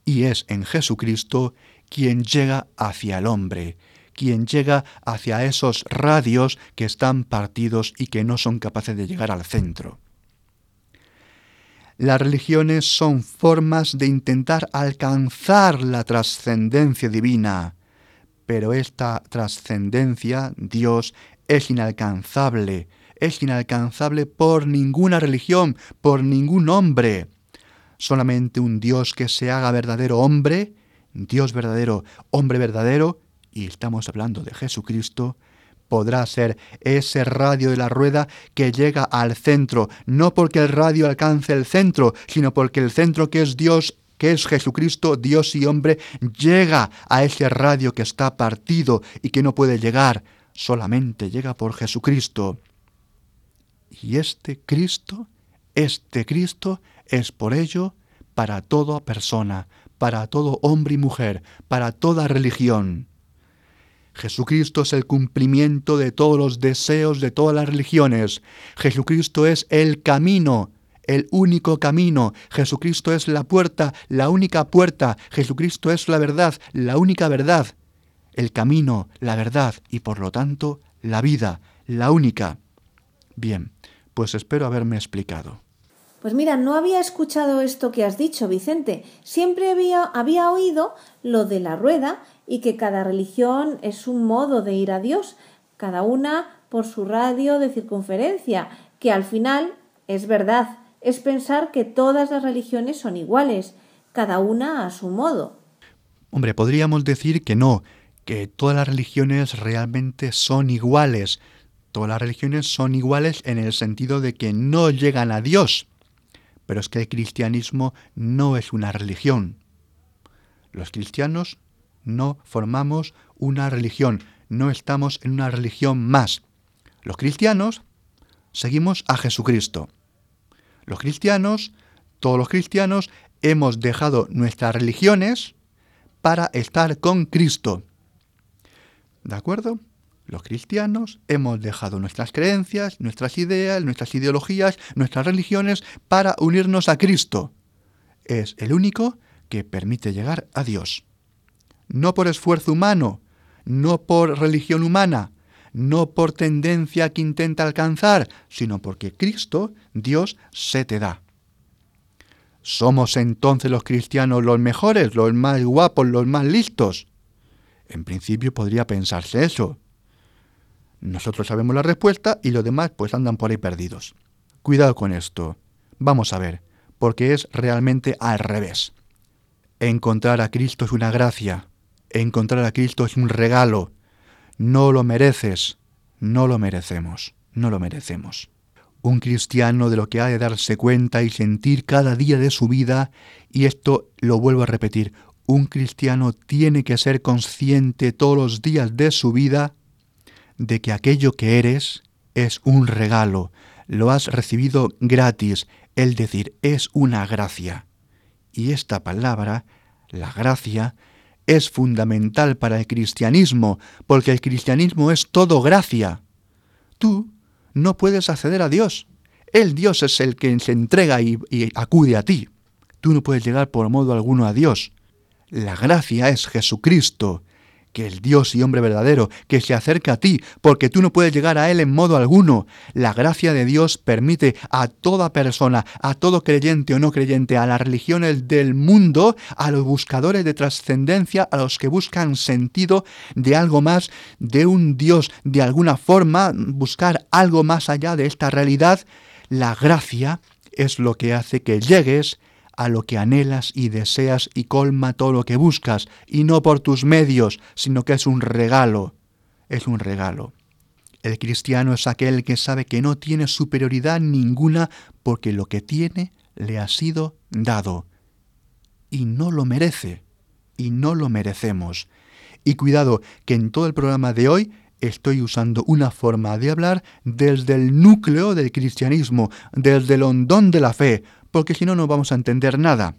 y 0.05 0.23
es 0.23 0.45
en 0.47 0.65
Jesucristo 0.65 1.55
quien 1.89 2.23
llega 2.23 2.69
hacia 2.77 3.19
el 3.19 3.27
hombre, 3.27 3.77
quien 4.13 4.47
llega 4.47 4.85
hacia 5.05 5.45
esos 5.45 5.85
radios 5.91 6.61
que 6.77 6.85
están 6.85 7.25
partidos 7.25 7.93
y 7.99 8.07
que 8.07 8.23
no 8.23 8.39
son 8.39 8.61
capaces 8.61 8.97
de 8.97 9.09
llegar 9.09 9.33
al 9.33 9.45
centro. 9.45 9.99
Las 11.99 12.21
religiones 12.21 12.87
son 12.87 13.23
formas 13.23 13.99
de 13.99 14.07
intentar 14.07 14.69
alcanzar 14.73 15.83
la 15.83 16.05
trascendencia 16.05 17.09
divina, 17.09 17.75
pero 18.47 18.73
esta 18.73 19.23
trascendencia, 19.29 20.53
Dios, 20.57 21.15
es 21.49 21.71
inalcanzable, 21.71 22.89
es 23.17 23.43
inalcanzable 23.43 24.27
por 24.27 24.67
ninguna 24.67 25.21
religión, 25.21 25.77
por 26.01 26.25
ningún 26.25 26.69
hombre. 26.71 27.29
Solamente 27.99 28.59
un 28.59 28.81
Dios 28.81 29.13
que 29.15 29.29
se 29.29 29.51
haga 29.51 29.71
verdadero 29.71 30.19
hombre, 30.19 30.75
Dios 31.13 31.53
verdadero, 31.53 32.05
hombre 32.31 32.59
verdadero, 32.59 33.21
y 33.53 33.67
estamos 33.67 34.09
hablando 34.09 34.43
de 34.43 34.55
Jesucristo, 34.55 35.37
podrá 35.93 36.25
ser 36.25 36.57
ese 36.81 37.23
radio 37.23 37.69
de 37.69 37.77
la 37.77 37.91
rueda 37.91 38.27
que 38.55 38.73
llega 38.73 39.05
al 39.05 39.37
centro, 39.37 39.91
no 40.07 40.33
porque 40.33 40.61
el 40.61 40.71
radio 40.71 41.07
alcance 41.07 41.53
el 41.53 41.67
centro, 41.67 42.15
sino 42.27 42.55
porque 42.55 42.81
el 42.81 42.91
centro 42.91 43.29
que 43.29 43.43
es 43.43 43.59
Dios 43.59 43.99
que 44.17 44.33
es 44.33 44.47
Jesucristo, 44.47 45.17
Dios 45.17 45.55
y 45.55 45.67
hombre, 45.67 45.99
llega 46.39 46.89
a 47.11 47.25
ese 47.25 47.47
radio 47.51 47.93
que 47.93 48.01
está 48.01 48.39
partido 48.39 49.03
y 49.21 49.29
que 49.29 49.43
no 49.43 49.55
puede 49.55 49.79
llegar, 49.79 50.25
solamente 50.55 51.29
llega 51.29 51.53
por 51.59 51.75
Jesucristo. 51.75 52.59
Y 53.91 54.17
este 54.17 54.61
Cristo, 54.65 55.29
este 55.75 56.25
Cristo 56.25 56.81
es 57.05 57.33
por 57.33 57.53
ello 57.53 57.95
para 58.35 58.63
toda 58.63 59.01
persona, 59.01 59.69
para 59.99 60.27
todo 60.27 60.59
hombre 60.63 60.95
y 60.95 60.99
mujer, 60.99 61.43
para 61.69 61.93
toda 61.93 62.29
religión. 62.29 63.12
Jesucristo 64.15 64.83
es 64.83 64.93
el 64.93 65.07
cumplimiento 65.07 65.97
de 65.97 66.13
todos 66.13 66.39
los 66.39 66.61
deseos 66.61 67.21
de 67.21 67.31
todas 67.31 67.55
las 67.55 67.67
religiones. 67.67 68.43
Jesucristo 68.77 69.47
es 69.47 69.67
el 69.71 70.03
camino, 70.03 70.71
el 71.05 71.27
único 71.31 71.79
camino. 71.79 72.33
Jesucristo 72.51 73.13
es 73.13 73.29
la 73.29 73.45
puerta, 73.45 73.95
la 74.09 74.29
única 74.29 74.69
puerta. 74.69 75.17
Jesucristo 75.31 75.91
es 75.91 76.09
la 76.09 76.19
verdad, 76.19 76.55
la 76.73 76.99
única 76.99 77.29
verdad. 77.29 77.67
El 78.35 78.53
camino, 78.53 79.09
la 79.21 79.37
verdad 79.37 79.75
y 79.89 80.01
por 80.01 80.19
lo 80.19 80.31
tanto 80.31 80.81
la 81.03 81.21
vida, 81.21 81.61
la 81.87 82.11
única. 82.11 82.59
Bien, 83.37 83.73
pues 84.15 84.35
espero 84.35 84.67
haberme 84.67 84.97
explicado. 84.97 85.61
Pues 86.23 86.35
mira, 86.35 86.57
no 86.57 86.77
había 86.77 87.01
escuchado 87.01 87.63
esto 87.63 87.91
que 87.91 88.05
has 88.05 88.17
dicho, 88.17 88.47
Vicente. 88.47 89.05
Siempre 89.25 89.73
había, 89.73 90.05
había 90.05 90.53
oído 90.53 90.95
lo 91.25 91.47
de 91.47 91.59
la 91.59 91.75
rueda 91.75 92.23
y 92.47 92.61
que 92.61 92.77
cada 92.77 93.03
religión 93.03 93.81
es 93.83 94.07
un 94.07 94.25
modo 94.25 94.63
de 94.63 94.73
ir 94.73 94.93
a 94.93 95.01
Dios, 95.01 95.35
cada 95.77 96.03
una 96.03 96.61
por 96.69 96.87
su 96.87 97.05
radio 97.05 97.59
de 97.59 97.71
circunferencia, 97.71 98.69
que 99.01 99.11
al 99.11 99.25
final 99.25 99.75
es 100.07 100.29
verdad, 100.29 100.79
es 101.01 101.19
pensar 101.19 101.73
que 101.73 101.85
todas 101.85 102.31
las 102.31 102.45
religiones 102.45 103.01
son 103.01 103.17
iguales, 103.17 103.75
cada 104.13 104.39
una 104.39 104.87
a 104.87 104.91
su 104.91 105.09
modo. 105.09 105.59
Hombre, 106.31 106.55
podríamos 106.55 107.03
decir 107.03 107.43
que 107.43 107.57
no, 107.57 107.83
que 108.25 108.47
todas 108.47 108.77
las 108.77 108.87
religiones 108.87 109.59
realmente 109.59 110.31
son 110.31 110.71
iguales. 110.71 111.41
Todas 111.91 112.11
las 112.11 112.23
religiones 112.23 112.73
son 112.73 112.95
iguales 112.95 113.43
en 113.45 113.59
el 113.59 113.73
sentido 113.73 114.21
de 114.21 114.35
que 114.35 114.53
no 114.53 114.91
llegan 114.91 115.33
a 115.33 115.41
Dios. 115.41 115.89
Pero 116.73 116.81
es 116.81 116.89
que 116.89 117.01
el 117.01 117.09
cristianismo 117.11 117.93
no 118.15 118.57
es 118.57 118.73
una 118.73 118.93
religión. 118.93 119.59
Los 120.73 120.91
cristianos 120.91 121.59
no 122.03 122.39
formamos 122.45 123.13
una 123.37 123.69
religión, 123.69 124.25
no 124.49 124.71
estamos 124.71 125.21
en 125.23 125.33
una 125.33 125.51
religión 125.51 126.09
más. 126.09 126.41
Los 127.03 127.19
cristianos 127.19 127.83
seguimos 128.53 129.05
a 129.07 129.19
Jesucristo. 129.19 129.91
Los 130.87 130.99
cristianos, 130.99 131.75
todos 132.21 132.39
los 132.39 132.49
cristianos, 132.49 133.11
hemos 133.43 133.79
dejado 133.79 134.27
nuestras 134.31 134.75
religiones 134.75 135.55
para 136.23 136.47
estar 136.55 137.01
con 137.01 137.27
Cristo. 137.27 137.83
¿De 139.25 139.37
acuerdo? 139.37 139.79
Los 140.33 140.43
cristianos 140.43 141.21
hemos 141.29 141.61
dejado 141.61 142.01
nuestras 142.01 142.33
creencias, 142.33 142.99
nuestras 143.01 143.37
ideas, 143.37 143.85
nuestras 143.85 144.15
ideologías, 144.15 144.79
nuestras 144.95 145.27
religiones 145.27 145.85
para 146.09 146.37
unirnos 146.39 146.89
a 146.89 146.97
Cristo. 146.97 147.53
Es 148.25 148.55
el 148.57 148.73
único 148.73 149.19
que 149.51 149.63
permite 149.63 150.15
llegar 150.15 150.49
a 150.55 150.65
Dios. 150.65 151.05
No 151.89 152.15
por 152.15 152.29
esfuerzo 152.29 152.73
humano, 152.73 153.21
no 153.67 154.05
por 154.05 154.39
religión 154.39 154.85
humana, 154.85 155.33
no 155.75 156.13
por 156.13 156.33
tendencia 156.33 157.13
que 157.13 157.21
intenta 157.21 157.65
alcanzar, 157.65 158.27
sino 158.49 158.81
porque 158.81 159.13
Cristo, 159.13 159.75
Dios, 159.93 160.39
se 160.51 160.87
te 160.87 160.99
da. 160.99 161.21
¿Somos 162.63 163.19
entonces 163.19 163.71
los 163.71 163.85
cristianos 163.85 164.43
los 164.43 164.59
mejores, 164.59 165.15
los 165.15 165.35
más 165.35 165.63
guapos, 165.63 166.07
los 166.07 166.27
más 166.27 166.47
listos? 166.47 167.07
En 167.87 168.05
principio 168.05 168.55
podría 168.55 168.87
pensarse 168.87 169.45
eso. 169.45 169.79
Nosotros 171.03 171.49
sabemos 171.49 171.75
la 171.75 171.83
respuesta 171.83 172.39
y 172.45 172.53
los 172.53 172.63
demás 172.63 172.93
pues 172.97 173.13
andan 173.13 173.37
por 173.37 173.51
ahí 173.51 173.57
perdidos. 173.57 174.15
Cuidado 174.63 174.95
con 174.95 175.13
esto. 175.13 175.59
Vamos 175.99 176.33
a 176.33 176.39
ver, 176.39 176.63
porque 176.99 177.35
es 177.35 177.49
realmente 177.53 178.17
al 178.21 178.39
revés. 178.39 178.93
Encontrar 179.81 180.41
a 180.41 180.53
Cristo 180.53 180.85
es 180.85 180.93
una 180.93 181.11
gracia. 181.11 181.67
Encontrar 182.09 182.65
a 182.65 182.71
Cristo 182.71 183.05
es 183.05 183.17
un 183.17 183.29
regalo. 183.29 183.91
No 184.59 184.93
lo 184.93 185.03
mereces. 185.03 185.79
No 186.21 186.47
lo 186.47 186.61
merecemos. 186.61 187.35
No 187.53 187.69
lo 187.69 187.81
merecemos. 187.81 188.49
Un 189.03 189.19
cristiano 189.19 189.91
de 189.91 189.97
lo 189.97 190.09
que 190.09 190.21
ha 190.21 190.27
de 190.27 190.39
darse 190.39 190.77
cuenta 190.77 191.25
y 191.25 191.31
sentir 191.31 191.85
cada 191.85 192.15
día 192.15 192.39
de 192.39 192.51
su 192.51 192.69
vida, 192.69 193.11
y 193.51 193.65
esto 193.65 194.09
lo 194.19 194.39
vuelvo 194.39 194.63
a 194.63 194.67
repetir, 194.67 195.13
un 195.47 195.67
cristiano 195.67 196.33
tiene 196.33 196.85
que 196.85 196.97
ser 196.97 197.23
consciente 197.23 198.13
todos 198.13 198.37
los 198.37 198.63
días 198.63 198.97
de 198.97 199.11
su 199.11 199.33
vida 199.33 199.75
de 200.67 200.81
que 200.81 200.93
aquello 200.93 201.33
que 201.33 201.59
eres 201.59 202.05
es 202.35 202.61
un 202.65 202.87
regalo, 202.87 203.51
lo 203.89 204.11
has 204.11 204.29
recibido 204.29 204.91
gratis, 205.01 205.67
es 205.97 206.17
decir, 206.17 206.55
es 206.63 206.89
una 206.93 207.27
gracia. 207.27 207.87
Y 208.53 208.71
esta 208.71 209.03
palabra, 209.03 209.65
la 210.09 210.33
gracia, 210.33 210.95
es 211.47 211.69
fundamental 211.69 212.57
para 212.57 212.79
el 212.79 212.87
cristianismo, 212.87 213.81
porque 214.07 214.31
el 214.31 214.41
cristianismo 214.41 215.11
es 215.11 215.29
todo 215.31 215.61
gracia. 215.63 216.23
Tú 216.99 217.33
no 217.75 217.97
puedes 217.97 218.31
acceder 218.31 218.63
a 218.63 218.69
Dios. 218.69 219.09
El 219.53 219.75
Dios 219.75 220.03
es 220.05 220.21
el 220.21 220.37
que 220.37 220.57
se 220.61 220.73
entrega 220.73 221.21
y, 221.21 221.39
y 221.51 221.71
acude 221.75 222.17
a 222.17 222.23
ti. 222.23 222.49
Tú 223.01 223.13
no 223.13 223.23
puedes 223.23 223.45
llegar 223.45 223.71
por 223.71 223.89
modo 223.89 224.13
alguno 224.13 224.47
a 224.47 224.53
Dios. 224.53 224.93
La 225.49 225.75
gracia 225.75 226.29
es 226.29 226.47
Jesucristo, 226.47 227.43
que 227.93 228.07
el 228.07 228.21
Dios 228.21 228.55
y 228.55 228.63
hombre 228.63 228.81
verdadero, 228.81 229.31
que 229.47 229.61
se 229.61 229.75
acerca 229.75 230.15
a 230.15 230.17
ti, 230.17 230.41
porque 230.61 230.89
tú 230.89 231.03
no 231.03 231.13
puedes 231.13 231.33
llegar 231.33 231.59
a 231.59 231.71
Él 231.71 231.81
en 231.81 231.93
modo 231.93 232.17
alguno. 232.17 232.67
La 232.95 233.13
gracia 233.13 233.53
de 233.53 233.65
Dios 233.65 233.99
permite 233.99 234.57
a 234.71 234.89
toda 234.89 235.33
persona, 235.33 235.85
a 236.01 236.15
todo 236.15 236.43
creyente 236.43 236.95
o 236.95 236.99
no 236.99 237.13
creyente, 237.13 237.57
a 237.57 237.67
las 237.67 237.81
religiones 237.81 238.49
del 238.49 238.75
mundo, 238.75 239.37
a 239.57 239.71
los 239.71 239.85
buscadores 239.85 240.45
de 240.45 240.55
trascendencia, 240.55 241.49
a 241.51 241.57
los 241.57 241.79
que 241.79 241.89
buscan 241.89 242.37
sentido 242.37 243.05
de 243.35 243.57
algo 243.57 243.81
más, 243.81 244.11
de 244.39 244.67
un 244.67 244.97
Dios, 244.97 245.31
de 245.45 245.63
alguna 245.63 245.97
forma, 245.97 246.53
buscar 246.55 247.27
algo 247.31 247.65
más 247.65 247.89
allá 247.89 248.17
de 248.17 248.27
esta 248.27 248.51
realidad. 248.51 249.01
La 249.49 249.75
gracia 249.75 250.41
es 250.73 250.99
lo 250.99 251.15
que 251.15 251.35
hace 251.35 251.63
que 251.63 251.81
llegues 251.81 252.39
a 252.77 252.89
lo 252.89 253.03
que 253.03 253.19
anhelas 253.19 253.73
y 253.75 253.89
deseas 253.89 254.51
y 254.55 254.65
colma 254.65 255.13
todo 255.13 255.33
lo 255.33 255.45
que 255.45 255.57
buscas, 255.57 256.09
y 256.27 256.45
no 256.45 256.63
por 256.63 256.81
tus 256.81 257.05
medios, 257.05 257.61
sino 257.75 258.05
que 258.05 258.15
es 258.15 258.27
un 258.27 258.41
regalo, 258.41 259.15
es 259.69 259.87
un 259.87 259.99
regalo. 259.99 260.53
El 261.23 261.39
cristiano 261.39 261.95
es 261.95 262.07
aquel 262.07 262.43
que 262.45 262.57
sabe 262.57 262.85
que 262.85 263.01
no 263.01 263.17
tiene 263.17 263.47
superioridad 263.47 264.21
ninguna 264.21 264.91
porque 265.23 265.53
lo 265.53 265.67
que 265.67 265.81
tiene 265.81 266.33
le 266.57 266.79
ha 266.79 266.89
sido 266.89 267.37
dado. 267.51 268.07
Y 269.09 269.25
no 269.25 269.51
lo 269.51 269.65
merece, 269.65 270.23
y 270.77 270.91
no 270.91 271.15
lo 271.15 271.29
merecemos. 271.29 272.09
Y 272.65 272.75
cuidado, 272.75 273.21
que 273.45 273.55
en 273.55 273.71
todo 273.71 273.87
el 273.87 273.95
programa 273.95 274.33
de 274.33 274.49
hoy 274.49 274.73
estoy 275.03 275.43
usando 275.43 275.85
una 275.87 276.11
forma 276.11 276.57
de 276.57 276.71
hablar 276.71 277.03
desde 277.25 277.75
el 277.75 278.01
núcleo 278.01 278.55
del 278.55 278.73
cristianismo, 278.73 279.51
desde 279.73 280.15
el 280.15 280.23
hondón 280.23 280.71
de 280.71 280.81
la 280.81 280.95
fe, 280.95 281.25
porque 281.51 281.75
si 281.75 281.85
no 281.85 281.95
no 281.95 282.07
vamos 282.07 282.33
a 282.33 282.37
entender 282.37 282.79
nada. 282.79 283.17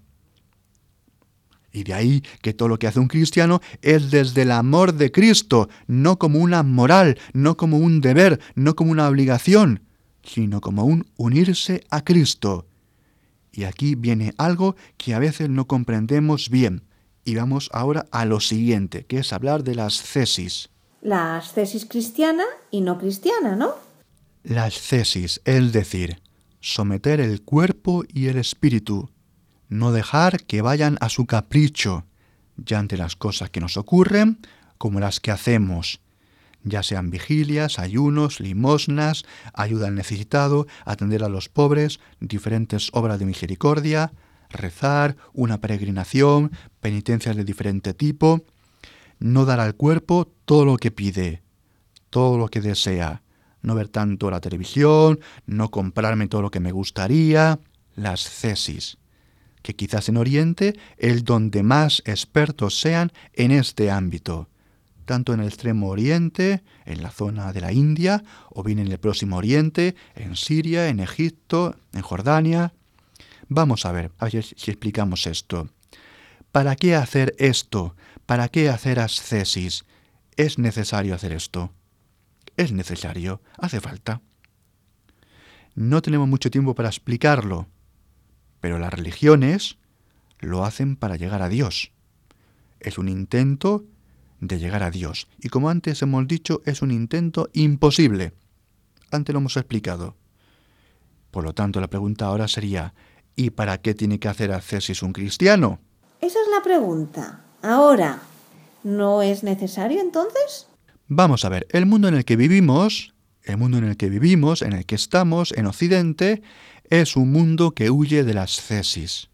Y 1.72 1.84
de 1.84 1.94
ahí 1.94 2.24
que 2.42 2.54
todo 2.54 2.70
lo 2.70 2.80
que 2.80 2.88
hace 2.88 3.00
un 3.00 3.08
cristiano 3.08 3.60
es 3.82 4.12
desde 4.12 4.44
el 4.44 4.52
amor 4.52 4.94
de 4.94 5.12
Cristo, 5.12 5.70
no 5.88 6.20
como 6.20 6.40
una 6.40 6.64
moral, 6.64 7.18
no 7.34 7.58
como 7.58 7.78
un 7.78 8.00
deber, 8.00 8.40
no 8.56 8.76
como 8.76 8.92
una 8.92 9.08
obligación, 9.08 9.82
sino 10.24 10.62
como 10.62 10.86
un 10.86 11.06
unirse 11.18 11.84
a 11.90 12.04
Cristo. 12.04 12.68
Y 13.52 13.66
aquí 13.66 13.96
viene 13.96 14.34
algo 14.38 14.76
que 14.98 15.14
a 15.14 15.20
veces 15.20 15.50
no 15.50 15.68
comprendemos 15.68 16.50
bien. 16.50 16.84
Y 17.26 17.36
vamos 17.36 17.70
ahora 17.72 18.06
a 18.12 18.26
lo 18.26 18.40
siguiente, 18.40 19.06
que 19.06 19.20
es 19.20 19.34
hablar 19.34 19.64
de 19.64 19.76
las 19.76 20.02
cesis. 20.02 20.70
La 21.04 21.36
ascesis 21.36 21.86
cristiana 21.86 22.45
y 22.72 22.80
no 22.80 22.97
cristiana, 22.97 23.58
¿no? 23.58 23.76
Las 24.43 24.80
cesis, 24.80 25.41
es 25.43 25.74
decir, 25.74 26.22
someter 26.62 27.20
el 27.20 27.41
cuerpo 27.41 28.06
y 28.08 28.28
el 28.28 28.38
espíritu, 28.38 29.10
no 29.68 29.91
dejar 29.91 30.45
que 30.45 30.62
vayan 30.62 30.97
a 31.01 31.10
su 31.10 31.26
capricho, 31.26 32.06
ya 32.56 32.80
ante 32.80 32.95
las 32.95 33.18
cosas 33.18 33.49
que 33.49 33.60
nos 33.60 33.76
ocurren 33.76 34.38
como 34.78 35.01
las 35.01 35.20
que 35.20 35.32
hacemos, 35.32 35.99
ya 36.64 36.84
sean 36.84 37.10
vigilias, 37.10 37.80
ayunos, 37.80 38.39
limosnas, 38.39 39.26
ayuda 39.54 39.88
al 39.88 39.95
necesitado, 39.95 40.68
atender 40.86 41.26
a 41.26 41.30
los 41.30 41.49
pobres, 41.49 41.99
diferentes 42.22 42.91
obras 42.93 43.20
de 43.20 43.26
misericordia, 43.26 44.14
rezar, 44.49 45.18
una 45.34 45.60
peregrinación, 45.60 46.54
penitencias 46.80 47.36
de 47.36 47.43
diferente 47.43 47.93
tipo, 47.93 48.45
no 49.24 49.45
dar 49.45 49.61
al 49.61 49.76
cuerpo 49.76 50.30
todo 50.43 50.65
lo 50.65 50.76
que 50.76 50.91
pide, 50.91 51.41
todo 52.09 52.38
lo 52.38 52.49
que 52.49 52.59
desea, 52.59 53.24
no 53.61 53.74
ver 53.74 53.88
tanto 53.88 54.30
la 54.30 54.41
televisión, 54.41 55.19
no 55.45 55.71
comprarme 55.71 56.28
todo 56.28 56.41
lo 56.41 56.51
que 56.51 56.59
me 56.59 56.74
gustaría, 56.74 57.59
las 57.95 58.30
cesis 58.30 58.97
que 59.61 59.76
quizás 59.78 60.09
en 60.09 60.17
Oriente 60.17 60.78
es 60.97 61.24
donde 61.24 61.63
más 61.63 62.03
expertos 62.05 62.82
sean 62.82 63.13
en 63.32 63.51
este 63.51 63.89
ámbito, 63.89 64.49
tanto 65.05 65.34
en 65.34 65.39
el 65.39 65.47
extremo 65.47 65.88
Oriente, 65.88 66.61
en 66.86 67.01
la 67.01 67.09
zona 67.09 67.53
de 67.53 67.61
la 67.61 67.71
India, 67.71 68.26
o 68.49 68.61
bien 68.61 68.80
en 68.80 68.91
el 68.91 68.99
próximo 68.99 69.38
Oriente, 69.38 69.95
en 70.15 70.36
Siria, 70.36 70.89
en 70.89 70.99
Egipto, 70.99 71.78
en 71.93 72.01
Jordania. 72.01 72.74
Vamos 73.47 73.86
a 73.86 73.93
ver, 73.93 74.11
a 74.19 74.26
ver 74.26 74.43
si 74.43 74.69
explicamos 74.69 75.28
esto. 75.28 75.69
¿Para 76.51 76.76
qué 76.76 76.95
hacer 76.95 77.34
esto? 77.39 77.95
¿Para 78.26 78.47
qué 78.47 78.69
hacer 78.69 78.99
ascesis? 78.99 79.86
¿Es 80.38 80.57
necesario 80.57 81.13
hacer 81.13 81.34
esto? 81.34 81.74
Es 82.55 82.71
necesario, 82.71 83.41
hace 83.57 83.82
falta. 83.82 84.21
No 85.76 86.01
tenemos 86.01 86.28
mucho 86.28 86.51
tiempo 86.51 86.76
para 86.76 86.89
explicarlo, 86.89 87.67
pero 88.59 88.80
las 88.80 88.93
religiones 88.93 89.78
lo 90.39 90.63
hacen 90.63 90.95
para 90.95 91.15
llegar 91.15 91.41
a 91.41 91.49
Dios. 91.49 91.91
Es 92.80 92.97
un 92.97 93.09
intento 93.09 93.86
de 94.39 94.59
llegar 94.59 94.84
a 94.84 94.91
Dios. 94.91 95.28
Y 95.39 95.49
como 95.49 95.69
antes 95.69 96.01
hemos 96.01 96.28
dicho, 96.28 96.61
es 96.65 96.82
un 96.82 96.91
intento 96.91 97.49
imposible. 97.53 98.34
Antes 99.11 99.34
lo 99.34 99.39
hemos 99.39 99.57
explicado. 99.57 100.15
Por 101.32 101.43
lo 101.43 101.53
tanto, 101.53 101.82
la 101.82 101.89
pregunta 101.89 102.26
ahora 102.26 102.47
sería, 102.47 102.93
¿y 103.36 103.49
para 103.49 103.80
qué 103.82 103.95
tiene 103.95 104.19
que 104.19 104.28
hacer 104.28 104.51
accesis 104.51 105.01
un 105.01 105.13
cristiano? 105.13 105.80
Esa 106.21 106.39
es 106.39 106.47
la 106.55 106.61
pregunta. 106.61 107.45
Ahora, 107.64 108.20
¿no 108.84 109.22
es 109.22 109.41
necesario 109.41 110.01
entonces? 110.01 110.68
Vamos 111.07 111.45
a 111.45 111.49
ver, 111.49 111.66
el 111.70 111.86
mundo 111.86 112.09
en 112.09 112.16
el 112.16 112.26
que 112.26 112.36
vivimos, 112.36 113.14
el 113.41 113.55
mundo 113.55 113.78
en 113.78 113.86
el 113.86 113.95
que 113.95 114.09
vivimos, 114.09 114.61
en 114.61 114.74
el 114.74 114.86
que 114.86 114.95
estamos, 114.95 115.53
en 115.53 115.68
Occidente, 115.68 116.43
es 116.89 117.16
un 117.16 117.32
mundo 117.32 117.72
que 117.72 117.89
huye 117.89 118.26
de 118.26 118.34
las 118.34 118.61
cesis. 118.61 119.30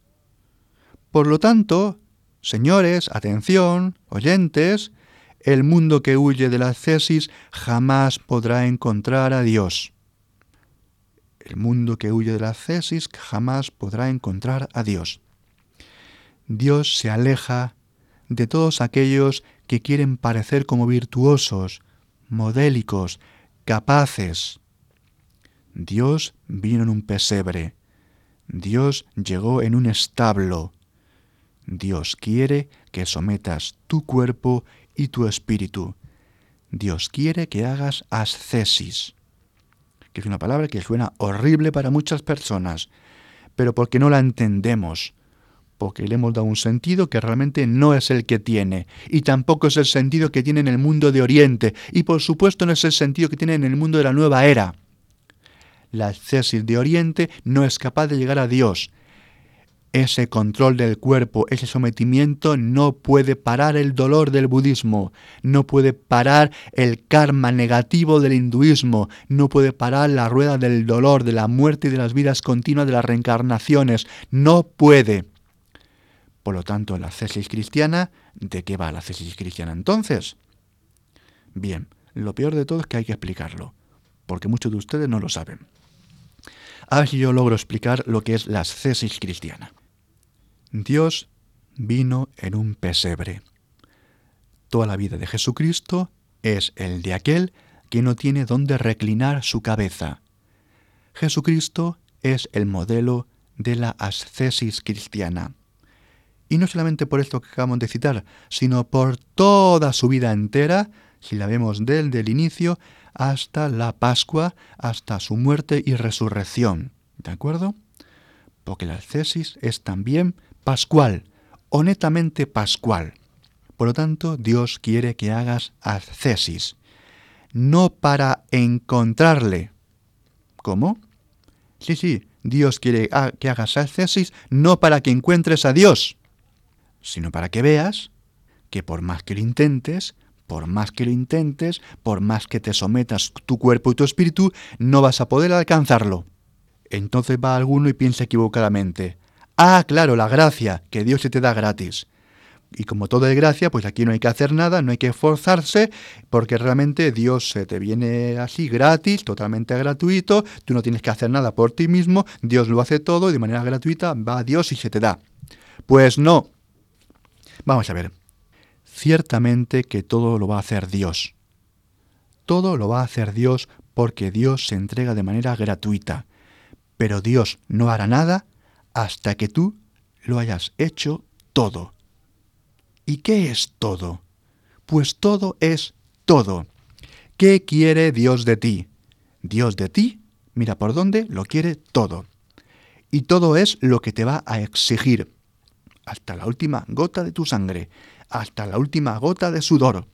Por 1.09 1.25
lo 1.25 1.39
tanto, 1.39 1.97
señores, 2.41 3.09
atención, 3.11 3.97
oyentes, 4.09 4.91
el 5.39 5.63
mundo 5.63 6.03
que 6.03 6.15
huye 6.15 6.49
de 6.49 6.59
las 6.59 6.77
cesis 6.77 7.31
jamás 7.51 8.19
podrá 8.19 8.67
encontrar 8.67 9.33
a 9.33 9.41
Dios. 9.41 9.91
El 11.39 11.55
mundo 11.55 11.97
que 11.97 12.11
huye 12.11 12.33
de 12.33 12.39
las 12.39 12.57
cesis 12.57 13.09
jamás 13.11 13.71
podrá 13.71 14.09
encontrar 14.09 14.69
a 14.73 14.83
Dios. 14.83 15.19
Dios 16.47 16.95
se 16.95 17.09
aleja 17.09 17.73
de 18.29 18.47
todos 18.47 18.79
aquellos 18.79 19.43
que 19.67 19.81
quieren 19.81 20.17
parecer 20.17 20.65
como 20.65 20.87
virtuosos, 20.87 21.81
modélicos, 22.29 23.19
capaces. 23.65 24.59
Dios 25.73 26.33
vino 26.47 26.83
en 26.83 26.89
un 26.89 27.01
pesebre. 27.01 27.75
Dios 28.47 29.05
llegó 29.15 29.61
en 29.61 29.75
un 29.75 29.85
establo. 29.87 30.71
Dios 31.65 32.15
quiere 32.15 32.69
que 32.91 33.05
sometas 33.05 33.75
tu 33.87 34.05
cuerpo 34.05 34.63
y 34.95 35.09
tu 35.09 35.27
espíritu. 35.27 35.95
Dios 36.71 37.09
quiere 37.09 37.47
que 37.47 37.65
hagas 37.65 38.05
ascesis, 38.09 39.15
que 40.13 40.21
es 40.21 40.27
una 40.27 40.39
palabra 40.39 40.67
que 40.67 40.81
suena 40.81 41.13
horrible 41.17 41.71
para 41.71 41.89
muchas 41.89 42.21
personas, 42.21 42.89
pero 43.55 43.73
porque 43.73 43.99
no 43.99 44.09
la 44.09 44.19
entendemos, 44.19 45.13
porque 45.79 46.07
le 46.07 46.13
hemos 46.13 46.33
dado 46.33 46.45
un 46.45 46.55
sentido 46.55 47.09
que 47.09 47.19
realmente 47.19 47.65
no 47.65 47.95
es 47.95 48.11
el 48.11 48.27
que 48.27 48.37
tiene, 48.37 48.85
y 49.09 49.21
tampoco 49.21 49.65
es 49.65 49.77
el 49.77 49.85
sentido 49.85 50.31
que 50.31 50.43
tiene 50.43 50.59
en 50.59 50.67
el 50.67 50.77
mundo 50.77 51.11
de 51.11 51.23
Oriente, 51.23 51.73
y 51.91 52.03
por 52.03 52.21
supuesto 52.21 52.67
no 52.67 52.73
es 52.73 52.83
el 52.85 52.91
sentido 52.91 53.29
que 53.29 53.37
tiene 53.37 53.55
en 53.55 53.63
el 53.63 53.75
mundo 53.75 53.97
de 53.97 54.03
la 54.03 54.13
nueva 54.13 54.45
era 54.45 54.75
la 55.91 56.09
ascesis 56.09 56.65
de 56.65 56.77
Oriente 56.77 57.29
no 57.43 57.65
es 57.65 57.79
capaz 57.79 58.07
de 58.07 58.17
llegar 58.17 58.39
a 58.39 58.47
Dios. 58.47 58.91
Ese 59.91 60.29
control 60.29 60.77
del 60.77 60.99
cuerpo, 60.99 61.47
ese 61.49 61.65
sometimiento 61.65 62.57
no 62.57 62.93
puede 62.93 63.35
parar 63.35 63.75
el 63.75 63.95
dolor 63.95 64.29
del 64.29 64.45
budismo, 64.45 65.11
no 65.41 65.65
puede 65.65 65.93
parar 65.93 66.51
el 66.73 67.07
karma 67.07 67.51
negativo 67.51 68.19
del 68.19 68.33
hinduismo, 68.33 69.09
no 69.29 69.49
puede 69.49 69.73
parar 69.73 70.11
la 70.11 70.29
rueda 70.29 70.59
del 70.59 70.85
dolor, 70.85 71.23
de 71.23 71.31
la 71.31 71.47
muerte 71.47 71.87
y 71.87 71.91
de 71.91 71.97
las 71.97 72.13
vidas 72.13 72.43
continuas 72.43 72.85
de 72.85 72.93
las 72.93 73.03
reencarnaciones, 73.03 74.05
no 74.29 74.61
puede. 74.61 75.25
Por 76.49 76.55
lo 76.55 76.63
tanto, 76.63 76.97
la 76.97 77.09
ascesis 77.09 77.47
cristiana, 77.47 78.09
¿de 78.33 78.63
qué 78.63 78.75
va 78.75 78.91
la 78.91 78.97
ascesis 78.97 79.35
cristiana 79.35 79.71
entonces? 79.71 80.35
Bien, 81.53 81.89
lo 82.15 82.33
peor 82.33 82.55
de 82.55 82.65
todo 82.65 82.79
es 82.79 82.87
que 82.87 82.97
hay 82.97 83.05
que 83.05 83.11
explicarlo, 83.11 83.75
porque 84.25 84.47
muchos 84.47 84.71
de 84.71 84.79
ustedes 84.79 85.07
no 85.07 85.19
lo 85.19 85.29
saben. 85.29 85.59
A 86.87 86.97
ver 86.97 87.07
si 87.07 87.19
yo 87.19 87.33
logro 87.33 87.53
explicar 87.53 88.03
lo 88.07 88.23
que 88.23 88.33
es 88.33 88.47
la 88.47 88.61
ascesis 88.61 89.19
cristiana. 89.19 89.73
Dios 90.71 91.29
vino 91.75 92.29
en 92.37 92.55
un 92.55 92.73
pesebre. 92.73 93.43
Toda 94.69 94.87
la 94.87 94.97
vida 94.97 95.19
de 95.19 95.27
Jesucristo 95.27 96.09
es 96.41 96.73
el 96.77 97.03
de 97.03 97.13
aquel 97.13 97.53
que 97.91 98.01
no 98.01 98.15
tiene 98.15 98.45
dónde 98.45 98.79
reclinar 98.79 99.43
su 99.43 99.61
cabeza. 99.61 100.23
Jesucristo 101.13 101.99
es 102.23 102.49
el 102.53 102.65
modelo 102.65 103.27
de 103.55 103.75
la 103.75 103.91
ascesis 103.99 104.81
cristiana. 104.81 105.53
Y 106.49 106.57
no 106.57 106.67
solamente 106.67 107.05
por 107.05 107.19
esto 107.19 107.39
que 107.39 107.49
acabamos 107.49 107.79
de 107.79 107.87
citar, 107.87 108.25
sino 108.49 108.87
por 108.87 109.17
toda 109.17 109.93
su 109.93 110.07
vida 110.07 110.31
entera, 110.31 110.89
si 111.19 111.35
la 111.35 111.45
vemos 111.45 111.85
desde 111.85 112.19
el 112.19 112.29
inicio, 112.29 112.79
hasta 113.13 113.69
la 113.69 113.93
Pascua, 113.93 114.55
hasta 114.77 115.19
su 115.19 115.37
muerte 115.37 115.81
y 115.85 115.95
resurrección. 115.95 116.91
¿De 117.17 117.31
acuerdo? 117.31 117.75
Porque 118.63 118.85
la 118.85 118.95
ascesis 118.95 119.59
es 119.61 119.83
también 119.83 120.35
pascual, 120.63 121.25
honestamente 121.69 122.47
pascual. 122.47 123.13
Por 123.77 123.87
lo 123.87 123.93
tanto, 123.93 124.37
Dios 124.37 124.79
quiere 124.79 125.15
que 125.15 125.31
hagas 125.31 125.73
ascesis, 125.81 126.75
no 127.53 127.89
para 127.89 128.43
encontrarle. 128.51 129.71
¿Cómo? 130.57 130.97
Sí, 131.79 131.95
sí, 131.95 132.27
Dios 132.43 132.79
quiere 132.79 133.09
que 133.39 133.49
hagas 133.49 133.77
ascesis 133.77 134.33
no 134.49 134.79
para 134.79 135.01
que 135.01 135.11
encuentres 135.11 135.65
a 135.65 135.73
Dios, 135.73 136.17
sino 137.01 137.31
para 137.31 137.49
que 137.49 137.61
veas 137.61 138.11
que 138.69 138.83
por 138.83 139.01
más 139.01 139.23
que 139.23 139.33
lo 139.33 139.39
intentes, 139.39 140.15
por 140.47 140.67
más 140.67 140.91
que 140.91 141.05
lo 141.05 141.11
intentes, 141.11 141.81
por 142.03 142.21
más 142.21 142.47
que 142.47 142.59
te 142.59 142.73
sometas 142.73 143.33
tu 143.45 143.57
cuerpo 143.57 143.91
y 143.91 143.95
tu 143.95 144.03
espíritu, 144.03 144.51
no 144.77 145.01
vas 145.01 145.21
a 145.21 145.29
poder 145.29 145.53
alcanzarlo. 145.53 146.25
Entonces 146.89 147.37
va 147.43 147.55
alguno 147.55 147.89
y 147.89 147.93
piensa 147.93 148.23
equivocadamente, 148.23 149.17
ah, 149.57 149.83
claro, 149.87 150.15
la 150.15 150.27
gracia, 150.27 150.83
que 150.89 151.03
Dios 151.03 151.21
se 151.21 151.29
te 151.29 151.41
da 151.41 151.53
gratis. 151.53 152.07
Y 152.75 152.83
como 152.83 153.07
todo 153.07 153.27
es 153.27 153.35
gracia, 153.35 153.71
pues 153.71 153.85
aquí 153.85 154.05
no 154.05 154.11
hay 154.11 154.19
que 154.19 154.27
hacer 154.27 154.53
nada, 154.53 154.81
no 154.81 154.91
hay 154.91 154.97
que 154.97 155.07
esforzarse, 155.07 155.89
porque 156.29 156.57
realmente 156.57 157.11
Dios 157.11 157.49
se 157.49 157.65
te 157.65 157.79
viene 157.79 158.37
así 158.37 158.69
gratis, 158.69 159.23
totalmente 159.23 159.77
gratuito, 159.77 160.45
tú 160.65 160.73
no 160.73 160.81
tienes 160.81 161.01
que 161.01 161.09
hacer 161.09 161.31
nada 161.31 161.55
por 161.55 161.71
ti 161.71 161.87
mismo, 161.87 162.25
Dios 162.41 162.67
lo 162.69 162.79
hace 162.79 162.99
todo 162.99 163.29
y 163.29 163.33
de 163.33 163.39
manera 163.39 163.63
gratuita 163.63 164.13
va 164.13 164.39
a 164.39 164.43
Dios 164.43 164.71
y 164.71 164.75
se 164.75 164.89
te 164.89 164.99
da. 164.99 165.19
Pues 165.85 166.17
no. 166.19 166.47
Vamos 167.69 167.87
a 167.91 167.93
ver 167.93 168.11
ciertamente 168.83 169.83
que 169.83 170.01
todo 170.01 170.39
lo 170.39 170.47
va 170.47 170.55
a 170.55 170.61
hacer 170.61 170.87
Dios. 170.87 171.35
Todo 172.47 172.77
lo 172.77 172.87
va 172.87 173.01
a 173.01 173.03
hacer 173.03 173.31
Dios 173.31 173.69
porque 173.93 174.31
Dios 174.31 174.65
se 174.65 174.73
entrega 174.73 175.13
de 175.13 175.21
manera 175.21 175.55
gratuita. 175.55 176.25
Pero 176.97 177.21
Dios 177.21 177.59
no 177.67 177.91
hará 177.91 178.07
nada 178.07 178.47
hasta 178.95 179.35
que 179.35 179.49
tú 179.49 179.75
lo 180.23 180.39
hayas 180.39 180.73
hecho 180.79 181.23
todo. 181.53 181.93
¿Y 183.05 183.17
qué 183.17 183.51
es 183.51 183.71
todo? 183.77 184.23
Pues 184.87 185.17
todo 185.17 185.55
es 185.59 185.93
todo. 186.25 186.65
¿Qué 187.37 187.65
quiere 187.65 188.11
Dios 188.11 188.45
de 188.45 188.57
ti? 188.57 188.87
Dios 189.43 189.75
de 189.75 189.89
ti, 189.89 190.21
mira 190.55 190.75
por 190.79 190.95
dónde, 190.95 191.27
lo 191.29 191.45
quiere 191.45 191.75
todo. 191.75 192.25
Y 193.11 193.21
todo 193.21 193.57
es 193.57 193.77
lo 193.79 193.99
que 193.99 194.11
te 194.11 194.25
va 194.25 194.41
a 194.47 194.59
exigir, 194.59 195.31
hasta 196.09 196.35
la 196.35 196.47
última 196.47 196.85
gota 196.87 197.23
de 197.23 197.31
tu 197.31 197.45
sangre, 197.45 197.87
hasta 198.29 198.65
la 198.65 198.79
última 198.79 199.15
gota 199.19 199.51
de 199.51 199.61
sudor. 199.61 200.07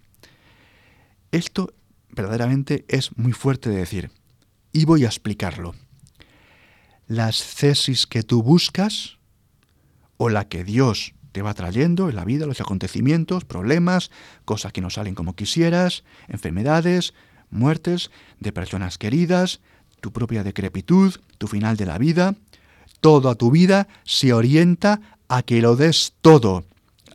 Esto 1.32 1.74
verdaderamente 2.10 2.84
es 2.90 3.18
muy 3.18 3.32
fuerte 3.32 3.70
de 3.70 3.78
decir, 3.78 4.12
y 4.74 4.84
voy 4.84 5.06
a 5.06 5.08
explicarlo. 5.08 5.74
Las 7.08 7.38
cesis 7.38 8.08
que 8.08 8.24
tú 8.24 8.44
buscas, 8.44 9.20
o 10.18 10.28
la 10.30 10.50
que 10.50 10.66
Dios 10.66 11.14
te 11.32 11.42
va 11.42 11.54
trayendo 11.54 12.10
en 12.10 12.18
la 12.18 12.26
vida, 12.26 12.46
los 12.46 12.60
acontecimientos, 12.60 13.46
problemas, 13.46 14.12
cosas 14.44 14.74
que 14.74 14.82
no 14.82 14.90
salen 14.90 15.16
como 15.16 15.36
quisieras, 15.36 16.04
enfermedades, 16.28 17.14
muertes 17.50 18.12
de 18.40 18.52
personas 18.52 18.98
queridas, 18.98 19.62
tu 20.02 20.12
propia 20.12 20.44
decrepitud, 20.44 21.16
tu 21.38 21.48
final 21.48 21.78
de 21.78 21.86
la 21.86 21.98
vida, 21.98 22.36
toda 23.00 23.36
tu 23.36 23.52
vida 23.52 23.88
se 24.04 24.34
orienta 24.34 25.00
a 25.28 25.44
que 25.44 25.62
lo 25.62 25.76
des 25.76 26.14
todo, 26.22 26.66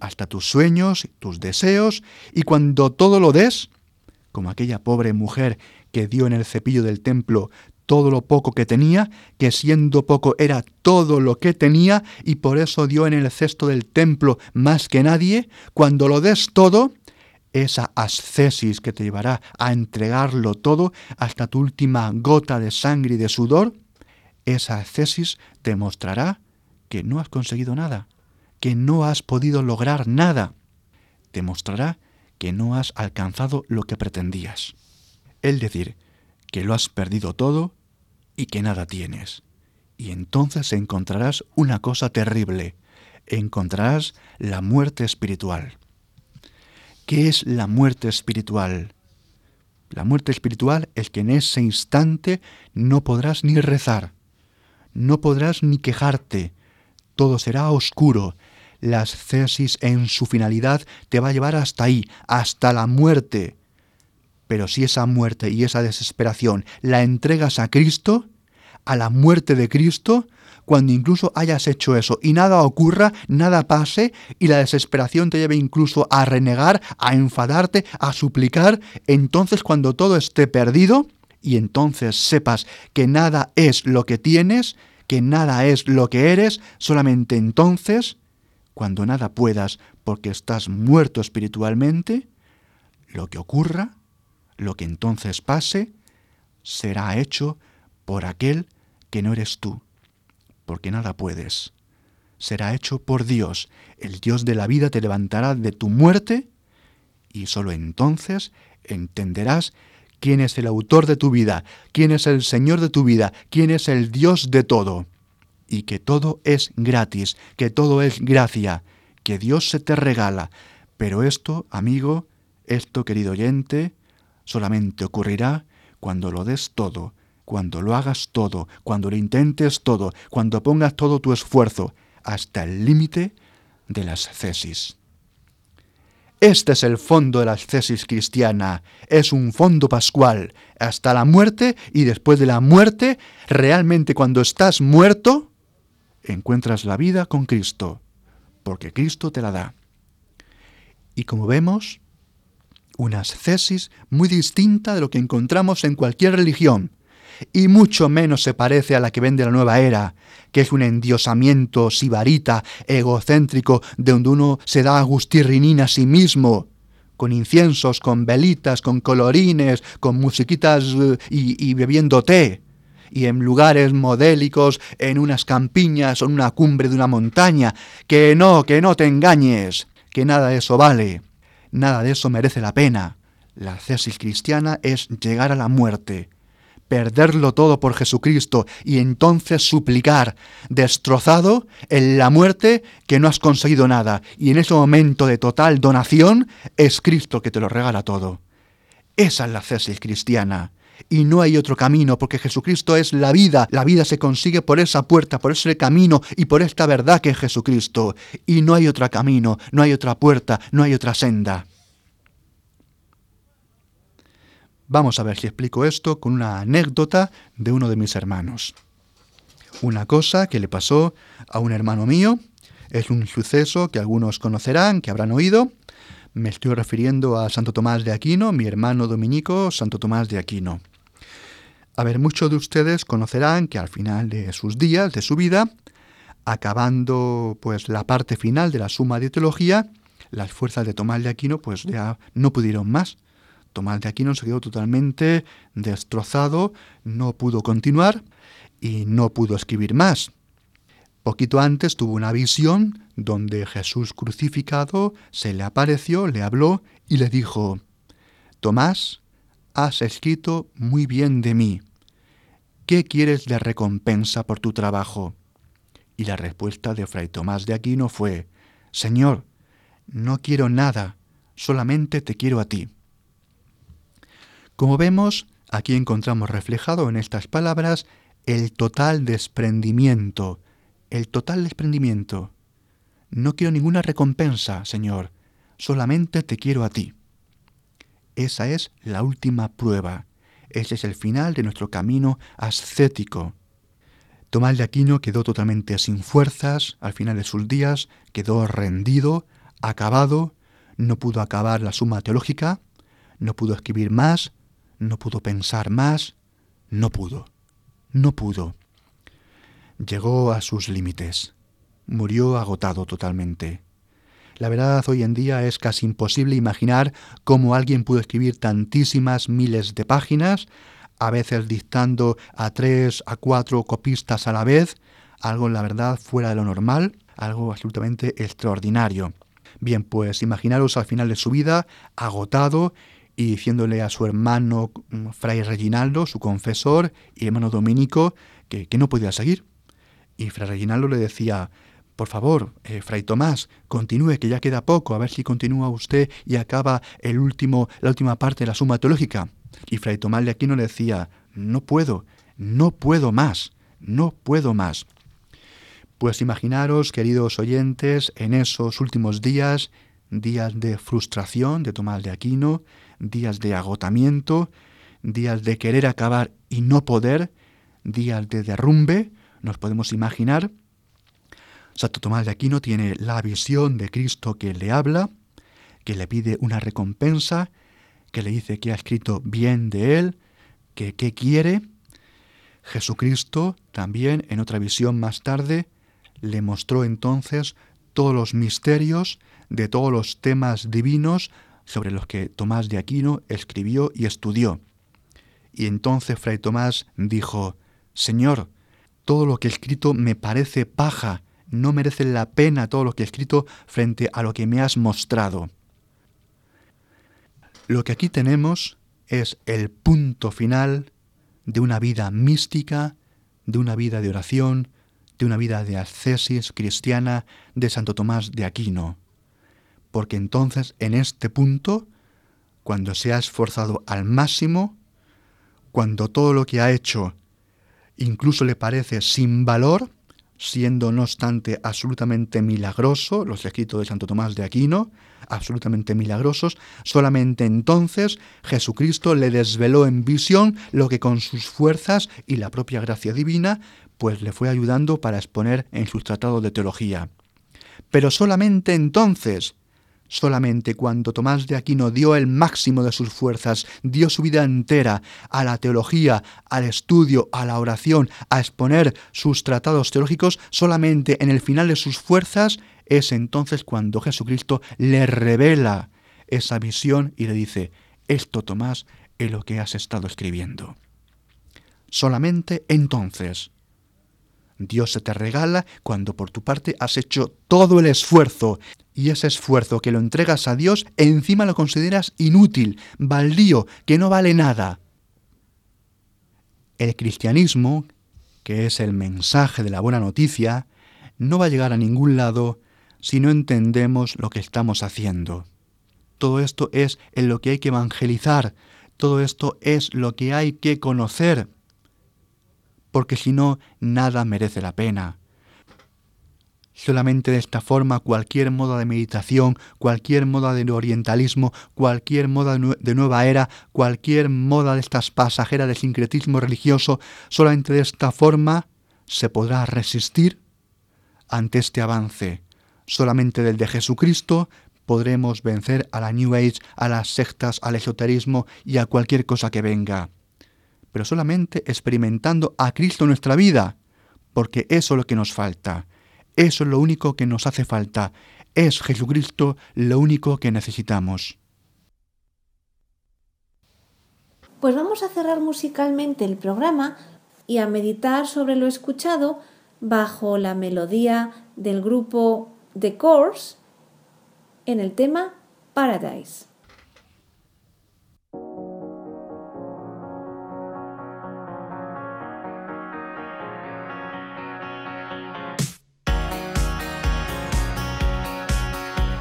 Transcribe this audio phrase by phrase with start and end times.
[0.00, 2.02] hasta tus sueños, tus deseos,
[2.32, 3.70] y cuando todo lo des,
[4.32, 5.58] como aquella pobre mujer
[5.92, 7.50] que dio en el cepillo del templo
[7.90, 12.56] todo lo poco que tenía, que siendo poco era todo lo que tenía y por
[12.58, 16.92] eso dio en el cesto del templo más que nadie, cuando lo des todo,
[17.52, 23.18] esa ascesis que te llevará a entregarlo todo hasta tu última gota de sangre y
[23.18, 23.74] de sudor,
[24.44, 26.40] esa ascesis te mostrará
[26.90, 28.08] que no has conseguido nada,
[28.58, 30.54] que no has podido lograr nada.
[31.30, 31.98] Te mostrará
[32.36, 34.74] que no has alcanzado lo que pretendías.
[35.40, 35.96] Es decir,
[36.50, 37.72] que lo has perdido todo
[38.36, 39.44] y que nada tienes.
[39.96, 42.74] Y entonces encontrarás una cosa terrible,
[43.26, 45.78] encontrarás la muerte espiritual.
[47.06, 48.94] ¿Qué es la muerte espiritual?
[49.90, 52.40] La muerte espiritual es que en ese instante
[52.74, 54.12] no podrás ni rezar,
[54.92, 56.52] no podrás ni quejarte,
[57.20, 58.34] todo será oscuro,
[58.80, 63.56] las cesis en su finalidad te va a llevar hasta ahí, hasta la muerte.
[64.46, 68.24] Pero si esa muerte y esa desesperación la entregas a Cristo,
[68.86, 70.28] a la muerte de Cristo,
[70.64, 75.56] cuando incluso hayas hecho eso y nada ocurra, nada pase y la desesperación te lleve
[75.56, 81.06] incluso a renegar, a enfadarte, a suplicar, entonces cuando todo esté perdido
[81.42, 84.76] y entonces sepas que nada es lo que tienes,
[85.10, 88.16] que nada es lo que eres, solamente entonces,
[88.74, 92.28] cuando nada puedas porque estás muerto espiritualmente,
[93.08, 93.90] lo que ocurra
[94.56, 95.90] lo que entonces pase
[96.62, 97.58] será hecho
[98.04, 98.68] por aquel
[99.10, 99.82] que no eres tú,
[100.64, 101.72] porque nada puedes.
[102.38, 103.68] Será hecho por Dios.
[103.98, 106.46] El Dios de la vida te levantará de tu muerte
[107.32, 108.52] y sólo entonces
[108.84, 109.72] entenderás
[110.20, 113.70] quién es el autor de tu vida, quién es el Señor de tu vida, quién
[113.70, 115.06] es el Dios de todo.
[115.66, 118.82] Y que todo es gratis, que todo es gracia,
[119.22, 120.50] que Dios se te regala.
[120.96, 122.26] Pero esto, amigo,
[122.66, 123.92] esto, querido oyente,
[124.44, 125.64] solamente ocurrirá
[126.00, 127.14] cuando lo des todo,
[127.44, 132.84] cuando lo hagas todo, cuando lo intentes todo, cuando pongas todo tu esfuerzo hasta el
[132.84, 133.34] límite
[133.88, 134.99] de las cesis.
[136.40, 138.82] Este es el fondo de la cesis cristiana.
[139.08, 140.54] Es un fondo pascual.
[140.78, 145.52] Hasta la muerte y después de la muerte, realmente cuando estás muerto,
[146.22, 148.00] encuentras la vida con Cristo,
[148.62, 149.74] porque Cristo te la da.
[151.14, 152.00] Y como vemos,
[152.96, 156.90] una ascesis muy distinta de lo que encontramos en cualquier religión,
[157.52, 160.14] y mucho menos se parece a la que vende la nueva era,
[160.52, 166.68] que es un endiosamiento sibarita, egocéntrico, de donde uno se da agustirrinina a sí mismo,
[167.16, 172.62] con inciensos, con velitas, con colorines, con musiquitas eh, y, y bebiendo té
[173.10, 177.74] y en lugares modélicos, en unas campiñas o en una cumbre de una montaña.
[178.06, 181.22] Que no, que no te engañes, que nada de eso vale.
[181.72, 183.16] Nada de eso merece la pena.
[183.54, 186.28] La cesis cristiana es llegar a la muerte,
[186.90, 190.34] perderlo todo por Jesucristo y entonces suplicar,
[190.68, 194.22] destrozado en la muerte, que no has conseguido nada.
[194.36, 198.40] Y en ese momento de total donación es Cristo que te lo regala todo.
[199.16, 200.72] Esa es la cesis cristiana.
[201.08, 203.68] Y no hay otro camino, porque Jesucristo es la vida.
[203.70, 207.30] La vida se consigue por esa puerta, por ese camino y por esta verdad que
[207.30, 208.16] es Jesucristo.
[208.46, 211.66] Y no hay otro camino, no hay otra puerta, no hay otra senda.
[214.92, 218.74] Vamos a ver si explico esto con una anécdota de uno de mis hermanos.
[219.82, 221.14] Una cosa que le pasó
[221.48, 222.40] a un hermano mío,
[222.90, 225.70] es un suceso que algunos conocerán, que habrán oído.
[226.34, 230.80] Me estoy refiriendo a Santo Tomás de Aquino, mi hermano dominico Santo Tomás de Aquino.
[231.94, 235.70] A ver, muchos de ustedes conocerán que al final de sus días, de su vida,
[236.44, 239.88] acabando pues la parte final de la suma de teología,
[240.32, 243.18] las fuerzas de Tomás de Aquino pues ya no pudieron más
[243.72, 245.44] Tomás de Aquino se quedó totalmente
[245.74, 246.72] destrozado,
[247.04, 248.22] no pudo continuar
[248.80, 250.32] y no pudo escribir más.
[251.22, 257.28] Poquito antes tuvo una visión donde Jesús crucificado se le apareció, le habló y le
[257.28, 257.78] dijo,
[258.60, 259.20] Tomás,
[259.74, 261.80] has escrito muy bien de mí.
[262.86, 265.34] ¿Qué quieres de recompensa por tu trabajo?
[266.16, 268.48] Y la respuesta de Fray Tomás de Aquino fue,
[268.90, 269.44] Señor,
[270.06, 271.16] no quiero nada,
[271.54, 272.88] solamente te quiero a ti.
[274.80, 278.06] Como vemos, aquí encontramos reflejado en estas palabras
[278.46, 280.58] el total desprendimiento,
[281.10, 282.50] el total desprendimiento.
[283.28, 285.32] No quiero ninguna recompensa, Señor,
[285.76, 287.12] solamente te quiero a ti.
[288.36, 290.24] Esa es la última prueba,
[290.70, 293.52] ese es el final de nuestro camino ascético.
[294.48, 299.46] Tomás de Aquino quedó totalmente sin fuerzas al final de sus días, quedó rendido,
[299.82, 300.54] acabado,
[300.96, 302.80] no pudo acabar la suma teológica,
[303.38, 304.54] no pudo escribir más,
[305.00, 306.36] no pudo pensar más,
[306.90, 307.46] no pudo,
[308.12, 308.76] no pudo.
[309.98, 311.54] Llegó a sus límites,
[312.06, 313.82] murió agotado totalmente.
[314.56, 319.94] La verdad hoy en día es casi imposible imaginar cómo alguien pudo escribir tantísimas miles
[319.94, 320.68] de páginas,
[321.18, 324.96] a veces dictando a tres, a cuatro copistas a la vez,
[325.40, 329.32] algo la verdad fuera de lo normal, algo absolutamente extraordinario.
[329.80, 331.86] Bien, pues imaginaros al final de su vida,
[332.16, 332.92] agotado
[333.36, 338.34] y diciéndole a su hermano mm, Fray Reginaldo, su confesor, y hermano Dominico,
[338.68, 339.64] que, que no podía seguir.
[340.36, 341.70] Y Fray Reginaldo le decía,
[342.20, 346.28] por favor, eh, Fray Tomás, continúe, que ya queda poco, a ver si continúa usted
[346.44, 349.48] y acaba el último, la última parte de la suma teológica.
[349.88, 352.26] Y Fray Tomás de Aquino le decía, no puedo,
[352.58, 355.06] no puedo más, no puedo más.
[356.18, 359.90] Pues imaginaros, queridos oyentes, en esos últimos días,
[360.30, 362.82] días de frustración de Tomás de Aquino,
[363.20, 364.70] días de agotamiento,
[365.22, 367.52] días de querer acabar y no poder,
[368.02, 369.30] días de derrumbe,
[369.62, 370.70] nos podemos imaginar,
[371.94, 375.28] Santo Tomás de Aquino tiene la visión de Cristo que le habla,
[376.04, 377.70] que le pide una recompensa,
[378.32, 380.38] que le dice que ha escrito bien de él,
[380.94, 381.82] que qué quiere.
[382.82, 385.88] Jesucristo también en otra visión más tarde
[386.40, 387.76] le mostró entonces
[388.14, 391.50] todos los misterios de todos los temas divinos
[391.90, 394.80] sobre los que Tomás de Aquino escribió y estudió.
[395.72, 397.76] Y entonces Fray Tomás dijo,
[398.14, 398.70] Señor,
[399.24, 403.24] todo lo que he escrito me parece paja no merece la pena todo lo que
[403.24, 405.68] he escrito frente a lo que me has mostrado.
[407.88, 411.12] Lo que aquí tenemos es el punto final
[411.66, 413.16] de una vida mística,
[413.66, 414.88] de una vida de oración,
[415.38, 419.18] de una vida de ascesis cristiana de Santo Tomás de Aquino.
[420.10, 422.06] Porque entonces en este punto,
[422.82, 424.96] cuando se ha esforzado al máximo,
[425.92, 427.34] cuando todo lo que ha hecho
[428.20, 430.10] incluso le parece sin valor,
[430.58, 435.10] siendo no obstante absolutamente milagroso, los escritos de Santo Tomás de Aquino,
[435.48, 442.56] absolutamente milagrosos, solamente entonces Jesucristo le desveló en visión lo que con sus fuerzas y
[442.56, 443.80] la propia gracia divina,
[444.18, 447.30] pues le fue ayudando para exponer en sus tratados de teología.
[448.10, 449.74] Pero solamente entonces,
[450.32, 455.22] Solamente cuando Tomás de Aquino dio el máximo de sus fuerzas, dio su vida entera
[455.48, 461.50] a la teología, al estudio, a la oración, a exponer sus tratados teológicos, solamente en
[461.50, 466.10] el final de sus fuerzas es entonces cuando Jesucristo le revela
[466.46, 467.90] esa visión y le dice,
[468.28, 469.06] esto Tomás
[469.38, 470.94] es lo que has estado escribiendo.
[472.08, 473.72] Solamente entonces
[474.80, 478.80] Dios se te regala cuando por tu parte has hecho todo el esfuerzo
[479.14, 484.30] y ese esfuerzo que lo entregas a Dios encima lo consideras inútil, baldío, que no
[484.30, 484.98] vale nada.
[486.96, 488.06] El cristianismo,
[488.62, 490.86] que es el mensaje de la buena noticia,
[491.36, 492.80] no va a llegar a ningún lado
[493.20, 495.66] si no entendemos lo que estamos haciendo.
[496.38, 498.74] Todo esto es en lo que hay que evangelizar,
[499.18, 501.68] todo esto es lo que hay que conocer
[503.10, 505.38] porque si no, nada merece la pena.
[506.92, 513.14] Solamente de esta forma cualquier moda de meditación, cualquier moda de orientalismo, cualquier moda de
[513.14, 518.86] nueva era, cualquier moda de estas pasajeras de sincretismo religioso, solamente de esta forma
[519.24, 520.60] se podrá resistir
[521.48, 522.62] ante este avance.
[523.06, 524.68] Solamente del de Jesucristo
[525.06, 529.70] podremos vencer a la New Age, a las sectas, al esoterismo y a cualquier cosa
[529.70, 530.28] que venga
[531.12, 533.96] pero solamente experimentando a Cristo en nuestra vida,
[534.52, 536.06] porque eso es lo que nos falta,
[536.56, 538.32] eso es lo único que nos hace falta,
[538.74, 541.58] es Jesucristo lo único que necesitamos.
[544.80, 547.16] Pues vamos a cerrar musicalmente el programa
[547.66, 549.60] y a meditar sobre lo escuchado,
[550.00, 553.76] bajo la melodía del grupo The Course
[554.86, 555.54] en el tema
[555.92, 556.69] Paradise.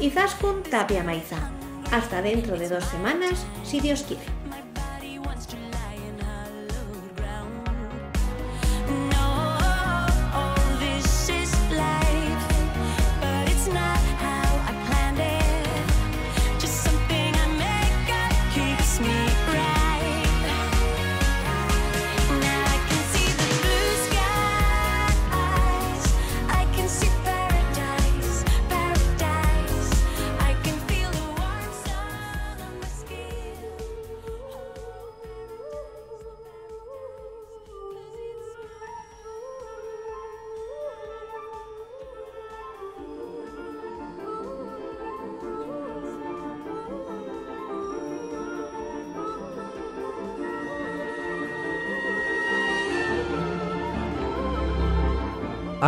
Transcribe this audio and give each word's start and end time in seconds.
Izaskun 0.00 0.62
Tapia 0.62 1.04
Maiza. 1.04 1.36
Hasta 1.92 2.22
dentro 2.22 2.56
de 2.56 2.70
dos 2.70 2.84
semanas, 2.84 3.44
si 3.64 3.80
Dios 3.80 4.02
quiere. 4.02 4.39